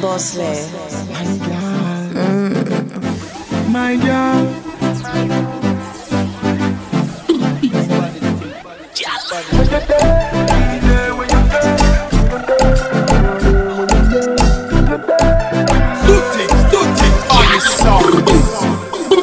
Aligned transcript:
Bosley. 0.00 0.44
My 1.12 1.36
girl. 1.36 2.10
Mm. 2.14 3.70
My 3.70 3.96
girl. 3.96 4.46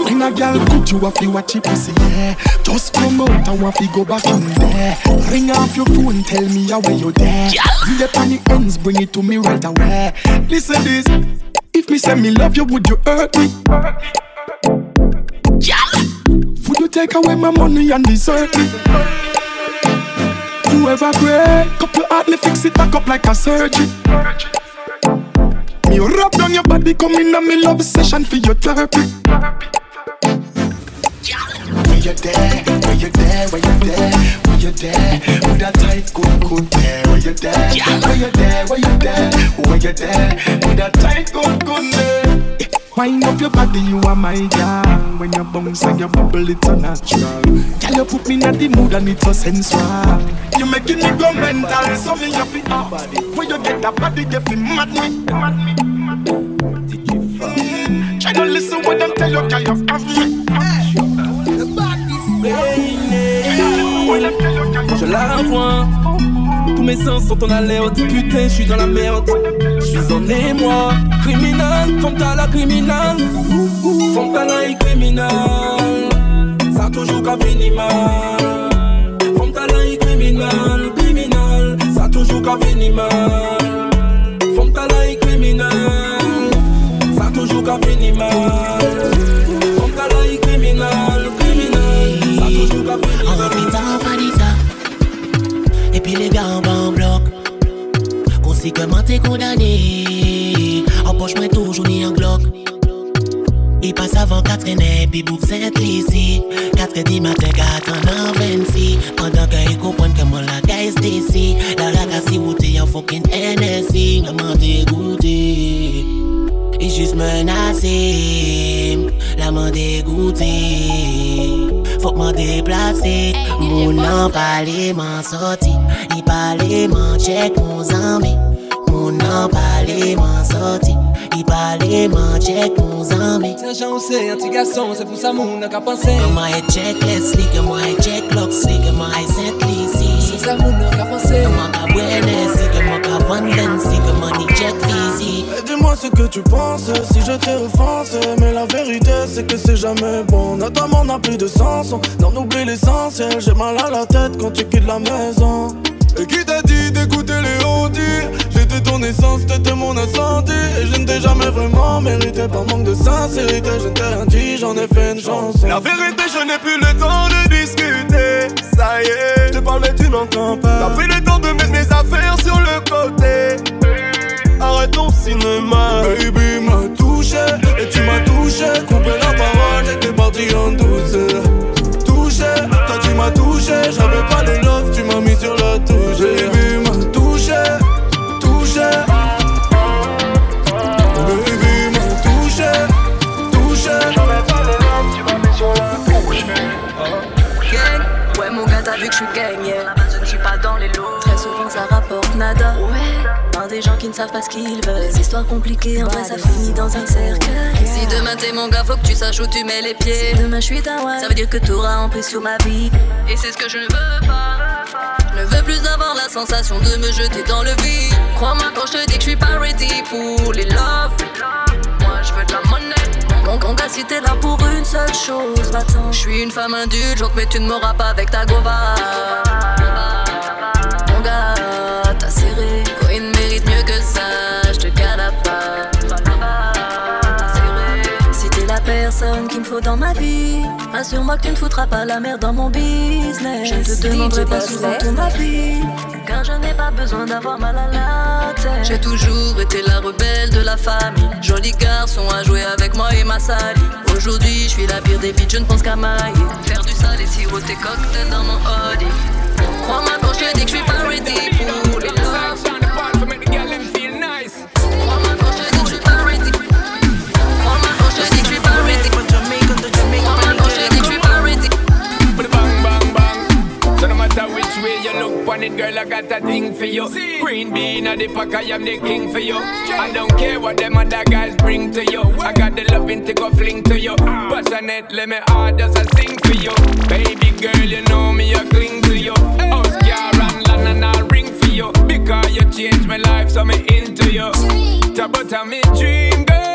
When 0.03 0.21
a 0.21 0.31
girl 0.31 0.65
cook 0.67 0.91
you 0.91 1.05
up, 1.07 1.21
you 1.21 1.31
watch 1.31 1.55
it 1.55 1.63
pussy, 1.63 1.93
yeah 1.93 2.56
just 2.67 2.93
come 2.93 3.21
out, 3.21 3.47
I 3.47 3.55
want 3.55 3.77
to 3.77 3.87
go 3.93 4.03
back 4.03 4.25
in 4.25 4.41
there. 4.55 4.97
Ring 5.31 5.49
off 5.51 5.77
your 5.77 5.85
phone, 5.85 6.21
tell 6.23 6.43
me 6.49 6.67
how 6.67 6.81
where 6.81 6.91
you're 6.91 7.13
there. 7.13 7.47
You 7.47 7.97
the 7.97 8.07
the 8.07 8.51
ends, 8.51 8.77
bring 8.77 9.01
it 9.01 9.13
to 9.13 9.23
me 9.23 9.37
right 9.37 9.63
away. 9.63 10.13
Listen 10.49 10.83
this, 10.83 11.05
if 11.73 11.89
me 11.89 11.97
say 11.97 12.15
me 12.15 12.31
love 12.31 12.57
you, 12.57 12.65
would 12.65 12.85
you 12.89 12.97
hurt 13.05 13.37
me? 13.37 13.47
Would 16.67 16.79
you 16.81 16.89
take 16.89 17.15
away 17.15 17.35
my 17.35 17.51
money 17.51 17.89
and 17.91 18.03
desert 18.03 18.53
me? 18.57 18.65
You 20.73 20.89
ever 20.89 21.13
break 21.13 21.81
up 21.81 21.95
your 21.95 22.07
heart, 22.09 22.27
me 22.27 22.35
fix 22.35 22.65
it 22.65 22.73
back 22.73 22.93
up 22.93 23.07
like 23.07 23.25
a 23.27 23.33
surgery. 23.33 23.87
Me 25.87 25.99
rub 25.99 26.33
down 26.33 26.53
your 26.53 26.63
body, 26.63 26.93
come 26.95 27.15
in 27.15 27.33
on 27.33 27.47
me 27.47 27.63
love 27.63 27.81
session 27.81 28.25
for 28.25 28.35
your 28.35 28.55
therapy. 28.55 29.03
When 31.85 32.01
you 32.01 32.13
there, 32.13 32.63
when 32.65 32.99
you 32.99 33.09
there, 33.09 33.47
when 33.49 33.61
you 33.63 33.75
there, 33.85 34.11
when 34.47 34.59
you 34.59 34.71
there, 34.71 35.19
with 35.45 35.59
that 35.59 35.73
tight 35.75 36.11
good 36.13 36.39
good 36.41 36.65
there, 36.71 37.03
when 37.07 37.21
you 37.21 37.33
there, 37.33 37.69
when 38.07 38.19
you 38.19 38.31
there, 38.31 38.65
when 38.67 38.81
you 38.81 38.97
there, 38.97 39.31
when 39.67 39.81
you 39.81 39.93
there, 39.93 40.29
with 40.65 40.77
that 40.77 40.93
tight 40.95 41.31
good 41.33 41.65
good 41.65 41.93
there. 41.93 42.67
Wind 42.97 43.23
up 43.25 43.39
your 43.39 43.51
body, 43.51 43.79
you 43.79 43.99
are 44.01 44.15
my 44.15 44.35
girl. 44.47 45.19
When 45.19 45.31
you 45.31 45.43
bounce 45.43 45.83
and 45.83 45.99
you 45.99 46.07
bubble, 46.07 46.49
it's 46.49 46.67
a 46.67 46.75
natural. 46.75 47.41
Girl, 47.43 47.93
you 47.93 48.05
put 48.05 48.27
me 48.27 48.35
in 48.35 48.57
the 48.57 48.69
mood 48.75 48.93
and 48.95 49.07
it's 49.09 49.27
a 49.27 49.33
sensual. 49.35 50.19
You 50.57 50.65
making 50.65 50.97
me 50.97 51.09
go 51.19 51.31
mental, 51.33 51.95
so 51.95 52.15
me 52.15 52.33
up 52.33 52.47
it 52.55 52.67
up. 52.71 52.91
When 53.37 53.49
you 53.49 53.57
get 53.61 53.81
that 53.83 53.95
body, 53.97 54.23
you 54.23 54.39
feel 54.41 54.57
mad 54.57 54.89
me, 54.89 55.19
mad 55.31 55.55
me. 55.63 55.75
Mm, 57.37 58.19
Try 58.19 58.33
to 58.33 58.45
listen 58.45 58.81
when 58.83 58.97
them 58.97 59.13
tell 59.13 59.29
you, 59.29 59.47
girl, 59.47 59.61
you 59.61 59.85
have 59.89 60.05
me. 60.07 60.46
Je 64.99 65.05
la 65.05 65.35
revois. 65.35 65.85
Tous 66.75 66.83
mes 66.83 66.95
sens 66.95 67.27
sont 67.27 67.43
en 67.43 67.49
alerte. 67.49 67.95
Putain, 67.95 68.43
je 68.43 68.53
suis 68.53 68.65
dans 68.65 68.77
la 68.77 68.87
merde. 68.87 69.29
Je 69.79 69.85
suis 69.85 70.13
en 70.13 70.23
émoi. 70.27 70.93
Criminel, 71.23 71.99
Fontana 72.01 72.47
criminel. 72.47 73.17
Fontana 74.13 74.65
est 74.65 74.77
criminel. 74.79 75.27
Ça 76.75 76.89
toujours 76.91 77.21
qu'à 77.23 77.37
finir 77.45 77.73
mal. 77.73 78.69
Fontana 79.37 79.85
est 79.85 79.97
criminel. 79.97 80.91
Criminel. 80.97 81.77
Ça 81.95 82.09
toujours 82.09 82.41
qu'à 82.41 82.57
finir 82.65 82.93
mal. 82.93 83.09
Fontana 84.55 85.07
est 85.09 85.17
criminel. 85.17 85.69
Ça 87.17 87.31
toujours 87.33 87.63
qu'à 87.63 87.77
finir 87.87 88.15
mal. 88.15 88.86
Puis 96.07 96.15
les 96.15 96.29
gars 96.29 96.47
en 96.47 96.61
bas 96.61 96.87
en 96.87 96.91
bloc 96.93 97.21
Conséquemment 98.41 99.03
t'es 99.05 99.19
condamné. 99.19 100.85
En 101.05 101.13
poche 101.13 101.35
moi 101.35 101.49
toujours 101.49 101.85
ni 101.85 102.03
un 102.05 102.11
Glock 102.11 102.43
Il 103.83 103.93
passe 103.93 104.15
avant 104.15 104.41
4 104.41 104.69
années 104.69 105.07
Puis 105.11 105.21
bouffe 105.23 105.45
cette 105.45 105.77
lycée 105.77 106.41
4 106.77 107.03
du 107.03 107.19
matin 107.19 107.49
4 107.49 107.91
en 107.91 108.31
26 108.39 108.97
Pendant 109.17 109.47
qu'il 109.47 109.77
comprenne 109.79 110.13
que 110.13 110.23
moi 110.23 110.41
la 110.41 110.61
guys 110.61 110.95
d'ici 110.95 111.57
La 111.77 111.91
ragazzi 111.99 112.37
où 112.37 112.53
t'es 112.53 112.79
en 112.79 112.85
fucking 112.85 113.23
NSC 113.27 114.23
Maman 114.23 114.55
dégoûté 114.55 115.27
Et 115.27 116.06
juste 116.97 117.15
menacé 117.15 118.97
La 119.37 119.51
main 119.51 119.69
dégoûtée 119.69 120.89
Faut 122.01 122.11
que 122.11 122.17
m'en 122.17 122.31
déplacer 122.31 123.33
Mon 123.59 123.91
nom 123.91 124.29
parler 124.31 124.93
m'en 124.93 125.21
sorti 125.21 125.71
Il 126.15 126.23
parlait 126.23 126.87
m'en 126.87 127.17
check 127.19 127.55
mon 127.57 127.83
zambé 127.83 128.29
Mon 128.87 129.11
nom 129.11 129.47
parler 129.51 130.15
m'en 130.15 130.43
sorti 130.43 130.95
Il 131.37 131.45
parlait 131.45 132.07
m'en 132.07 132.39
check 132.39 132.71
mon 132.79 133.03
zambé 133.03 133.55
Tiens, 133.57 133.73
j'en 133.79 133.99
sais, 133.99 134.31
un 134.31 134.35
petit 134.35 134.49
garçon, 134.49 134.87
c'est 134.95 135.05
pour 135.05 135.17
ça 135.17 135.31
mon 135.33 135.57
n'a 135.57 135.67
qu'à 135.67 135.81
penser. 135.81 136.09
Est 136.09 136.71
checklist 136.71 137.35
Lick 137.35 137.47
Comment 137.55 137.77
est 137.77 138.01
checklock 138.01 138.51
Slick 138.51 138.81
Comment 138.85 139.09
est 139.09 139.27
saint 139.27 139.76
Qu'à 140.47 140.55
buenos 140.55 140.93
Si 141.19 142.69
qu'à 142.71 143.29
one 143.29 143.51
Si 143.81 143.99
ni 144.39 144.47
check 144.55 144.75
easy. 144.87 145.45
Et 145.57 145.61
Dis-moi 145.65 145.93
ce 145.97 146.07
que 146.07 146.25
tu 146.27 146.41
penses 146.41 146.89
si 147.11 147.19
je 147.19 147.33
t'ai 147.33 147.55
offensé 147.55 148.19
Mais 148.39 148.53
la 148.53 148.65
vérité 148.65 149.11
c'est 149.27 149.45
que 149.45 149.57
c'est 149.57 149.75
jamais 149.75 150.23
bon. 150.25 150.55
Notre 150.55 150.85
amour 150.85 151.03
n'a 151.03 151.19
plus 151.19 151.37
de 151.37 151.47
sens 151.47 151.91
On 151.91 152.23
en 152.23 152.33
oublie 152.37 152.63
l'essentiel. 152.63 153.41
J'ai 153.41 153.53
mal 153.55 153.75
à 153.77 153.89
la 153.89 154.05
tête 154.05 154.37
quand 154.39 154.51
tu 154.51 154.63
quittes 154.63 154.87
la 154.87 154.99
maison 154.99 155.75
Et 156.19 156.25
qui 156.25 156.43
t'a 156.45 156.61
dit 156.63 156.91
d'écouter 156.91 157.33
les 157.41 157.65
ondits? 157.65 158.27
J'étais 158.51 158.81
ton 158.81 159.01
essence, 159.03 159.45
t'étais 159.45 159.75
mon 159.75 159.95
incendie. 159.97 160.51
Et 160.81 160.85
je 160.87 160.99
ne 160.99 161.05
t'ai 161.05 161.19
jamais 161.21 161.47
vraiment 161.47 162.01
mérité 162.01 162.47
Par 162.47 162.65
manque 162.65 162.83
de 162.83 162.95
sincérité. 162.95 163.69
Je 163.83 163.89
t'ai 163.89 164.03
rien 164.03 164.25
dit 164.25 164.57
J'en 164.57 164.75
ai 164.75 164.87
fait 164.87 165.13
une 165.13 165.21
chanson. 165.21 165.67
La 165.67 165.79
vérité 165.79 166.23
je 166.33 166.45
n'ai 166.45 166.57
plus 166.59 166.77
le 166.79 166.99
temps 166.99 167.27
de 167.27 167.49
discuter. 167.49 168.47
Ça 168.75 169.01
y 169.01 169.05
est, 169.05 169.47
je 169.47 169.53
te 169.53 169.63
parle 169.63 169.81
mais 169.81 169.93
tu 169.95 170.09
n'entends 170.09 170.57
pas. 170.57 170.79
T'as 170.79 170.89
pris 170.91 171.07
le 171.07 171.23
temps 171.23 171.39
de 171.39 171.49
mettre 171.49 171.71
mes 171.71 171.79
affaires 171.79 172.37
sur 172.43 172.59
le 172.59 172.79
côté. 172.89 173.63
Arrête 174.59 174.91
ton 174.91 175.09
cinéma. 175.11 176.01
Baby 176.03 176.65
m'a 176.65 176.95
touché. 176.97 177.37
Et 177.79 177.89
tu 177.89 178.01
m'as 178.01 178.19
touché. 178.21 178.65
Coupé 178.87 179.11
la 179.21 179.33
parole 179.33 179.85
J'étais 179.85 180.13
parti 180.13 180.47
en 180.55 180.71
douceur 180.71 181.43
m'as 183.27 183.33
touché 183.33 183.91
J'avais 183.91 184.23
pas 184.29 184.43
les 184.43 184.59
love 184.61 184.91
Tu 184.91 185.03
m'as 185.03 185.19
mis 185.19 185.35
sur 185.35 185.55
la 185.55 185.79
touche. 185.79 186.19
Baby 186.19 186.77
m'a 186.83 187.05
touché 187.11 187.53
Touché 188.41 188.89
Baby 191.27 191.73
m'a 191.93 192.05
touché 192.23 192.71
Touché. 193.51 193.91
J'avais 194.15 194.43
pas 194.47 194.61
les 194.63 194.77
love 194.85 195.09
Tu 195.15 195.23
m'as 195.23 195.39
mis 195.47 195.55
sur 195.55 195.73
la 195.73 195.95
touche. 196.05 196.45
Ouais 198.39 198.49
mon 198.51 198.65
gars 198.65 198.81
t'as 198.83 198.95
vu 198.97 199.07
que 199.07 199.11
je 199.11 199.17
suis 199.17 199.25
gang 199.35 199.96
des 203.77 203.83
gens 203.83 203.97
qui 203.97 204.07
ne 204.07 204.13
savent 204.13 204.31
pas 204.31 204.41
ce 204.41 204.49
qu'ils 204.49 204.83
veulent. 204.83 205.01
Les 205.01 205.19
histoires 205.19 205.45
compliquées 205.45 206.03
en 206.03 206.07
vrai 206.07 206.23
ça 206.23 206.35
finit 206.35 206.73
dans 206.73 206.87
un 206.97 207.05
cercueil. 207.05 207.75
Si 207.85 208.07
demain 208.07 208.35
t'es 208.35 208.51
mon 208.51 208.69
gars 208.69 208.83
faut 208.83 208.95
que 208.95 209.05
tu 209.05 209.13
saches 209.13 209.39
où 209.39 209.45
tu 209.45 209.63
mets 209.63 209.83
les 209.83 209.93
pieds. 209.93 210.31
Si 210.33 210.41
demain 210.41 210.59
je 210.59 210.65
suis 210.65 210.81
ta 210.81 210.95
ouais 211.05 211.19
Ça 211.19 211.27
veut 211.27 211.35
dire 211.35 211.47
que 211.47 211.57
t'auras 211.57 211.97
emprise 211.97 212.25
sur 212.25 212.41
ma 212.41 212.57
vie. 212.65 212.89
Et 213.29 213.37
c'est 213.37 213.51
ce 213.51 213.57
que 213.57 213.69
je 213.69 213.77
ne 213.77 213.83
veux 213.83 214.27
pas. 214.27 214.83
Je 215.35 215.41
ne 215.41 215.45
veux 215.45 215.61
plus 215.61 215.85
avoir 215.85 216.15
la 216.15 216.27
sensation 216.27 216.79
de 216.79 216.97
me 216.97 217.11
jeter 217.11 217.43
dans 217.47 217.61
le 217.61 217.69
vide. 217.83 218.15
Crois-moi 218.35 218.71
quand 218.73 218.87
je 218.87 218.93
te 218.93 219.05
dis 219.11 219.13
que 219.19 219.23
je 219.23 219.29
suis 219.29 219.35
pas 219.35 219.59
ready 219.59 220.01
pour 220.09 220.53
les 220.53 220.65
love 220.65 221.13
Moi 221.99 222.21
je 222.23 222.33
veux 222.33 222.45
de 222.45 222.53
la 222.53 222.61
monnaie. 222.71 223.45
Mon 223.45 223.59
mon 223.59 223.75
gars, 223.75 223.89
si 223.89 224.03
t'es 224.05 224.21
là 224.21 224.35
pour 224.41 224.57
une 224.75 224.85
seule 224.85 225.13
chose, 225.13 225.69
va-t'en. 225.71 226.11
Je 226.11 226.17
suis 226.17 226.41
une 226.41 226.51
femme 226.51 226.73
indulgente, 226.73 227.33
mais 227.35 227.45
tu 227.45 227.59
ne 227.59 227.67
m'auras 227.67 227.93
pas 227.93 228.09
avec 228.09 228.31
ta 228.31 228.43
gova. 228.43 228.95
Mon 231.13 231.21
gars, 231.21 231.53
t'as 232.17 232.29
serré. 232.31 232.83
Si 238.31 238.49
t'es 238.49 238.65
la 238.65 238.79
personne 238.81 239.47
qu'il 239.47 239.59
me 239.59 239.65
faut 239.65 239.81
dans 239.81 239.97
ma 239.97 240.13
vie, 240.13 240.63
assure-moi 240.93 241.37
que 241.37 241.43
tu 241.43 241.49
ne 241.49 241.55
foutras 241.55 241.87
pas 241.87 242.05
la 242.05 242.19
merde 242.19 242.41
dans 242.41 242.53
mon 242.53 242.69
business. 242.69 243.69
Je 243.69 243.75
ne 243.75 243.83
te 243.83 244.07
demanderai 244.07 244.45
pas 244.45 244.61
souvent 244.61 244.93
ton 244.99 245.17
avis, 245.17 245.81
car 246.25 246.43
je 246.43 246.53
n'ai 246.53 246.73
pas 246.73 246.91
besoin 246.91 247.25
d'avoir 247.25 247.59
mal 247.59 247.75
à 247.77 247.87
la 247.91 248.53
tête. 248.53 248.83
J'ai 248.83 248.99
toujours 248.99 249.59
été 249.59 249.81
la 249.87 249.99
rebelle 249.99 250.49
de 250.51 250.59
la 250.59 250.77
famille. 250.77 251.29
Joli 251.41 251.71
garçon 251.71 252.27
à 252.29 252.43
jouer 252.43 252.63
avec 252.63 252.95
moi 252.95 253.13
et 253.13 253.23
ma 253.23 253.39
sali. 253.39 253.81
Aujourd'hui, 254.15 254.63
je 254.63 254.69
suis 254.69 254.87
la 254.87 255.01
pire 255.01 255.19
des 255.19 255.31
bites, 255.31 255.51
je 255.51 255.57
ne 255.59 255.65
pense 255.65 255.81
qu'à 255.81 255.95
mailler. 255.95 256.33
Faire 256.63 256.81
du 256.83 256.93
sale 256.93 257.21
et 257.21 257.27
siroter 257.27 257.75
cocktail 257.75 258.29
dans 258.29 258.43
mon 258.43 258.55
Audi. 258.55 259.05
Crois-moi 259.83 260.11
quand 260.21 260.33
je 260.33 260.39
te 260.39 260.57
dis 260.57 260.65
que 260.65 260.71
je 260.71 260.75
suis 260.77 260.85
pas 260.85 261.07
ready 261.07 261.49
pour 261.91 261.96
girl, 275.77 275.99
I 275.99 276.05
got 276.05 276.31
a 276.31 276.41
thing 276.41 276.73
for 276.73 276.85
you. 276.85 277.07
Queen 277.39 277.71
bee 277.71 277.99
in 277.99 278.05
the 278.05 278.27
pack, 278.33 278.53
I 278.55 278.61
am 278.73 278.83
the 278.83 278.97
king 278.97 279.31
for 279.31 279.39
you. 279.39 279.57
I 279.57 280.11
don't 280.11 280.35
care 280.37 280.59
what 280.59 280.77
them 280.77 280.97
other 280.97 281.23
guys 281.23 281.55
bring 281.55 281.91
to 281.91 282.03
you. 282.03 282.23
I 282.39 282.51
got 282.51 282.75
the 282.75 282.83
loving 282.91 283.23
to 283.25 283.33
go 283.33 283.51
fling 283.51 283.83
to 283.83 283.99
you. 283.99 284.15
Passionate, 284.15 285.11
let 285.11 285.29
me 285.29 285.37
hard 285.47 285.79
as 285.79 285.95
I 285.95 286.03
sing 286.17 286.35
for 286.39 286.55
you. 286.55 286.73
Baby 287.07 287.51
girl, 287.61 287.85
you 287.85 288.01
know 288.03 288.33
me, 288.33 288.55
I 288.55 288.65
cling 288.65 289.03
to 289.03 289.17
you. 289.17 289.33
Oscar 289.33 290.41
and 290.47 290.67
land 290.67 290.87
and 290.87 291.05
I'll 291.05 291.27
ring 291.27 291.53
for 291.53 291.67
you. 291.67 291.91
Because 292.07 292.55
you 292.55 292.69
changed 292.71 293.07
my 293.07 293.17
life, 293.17 293.51
so 293.51 293.63
me 293.63 293.85
into 293.87 294.31
you. 294.31 294.49
About 295.23 295.67
me 295.67 295.81
dream, 295.97 296.43
girl. 296.45 296.66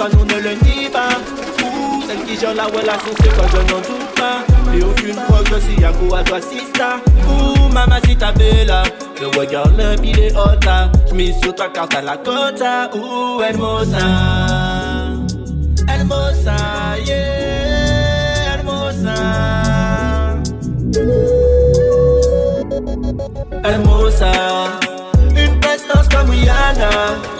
Toi, 0.00 0.08
nous 0.16 0.24
ne 0.24 0.40
le 0.40 0.52
nie 0.64 0.88
pas. 0.88 1.10
Ouh, 1.62 2.02
Celle 2.06 2.24
qui 2.24 2.40
gère 2.40 2.54
la 2.54 2.64
relation, 2.64 3.12
c'est 3.20 3.34
quoi, 3.34 3.44
je 3.52 3.56
n'en 3.58 3.80
doute 3.80 4.14
pas. 4.16 4.44
Et 4.74 4.82
aucune 4.82 5.14
fois 5.14 5.42
je 5.50 5.60
suis 5.60 5.84
à 5.84 5.92
quoi 5.92 6.18
à 6.20 6.22
toi, 6.22 6.40
sista 6.40 6.96
Ouh, 7.28 7.72
mamacita 7.72 8.32
bella 8.32 8.82
Je 9.20 9.24
regarde 9.38 9.76
le 9.76 10.00
billet 10.00 10.32
haute 10.36 10.64
là 10.64 10.90
J'mise 11.08 11.40
sur 11.42 11.54
ta 11.54 11.68
carte 11.68 11.94
à 11.94 12.02
la 12.02 12.16
cota 12.16 12.88
Ouh, 12.94 13.42
hermosa 13.42 13.98
Hermosa, 15.88 16.56
yeah. 17.04 18.54
Hermosa 18.54 19.14
Hermosa 23.64 24.32
Une 25.36 25.60
prestance 25.60 26.08
comme 26.08 26.30
Rihanna 26.30 27.39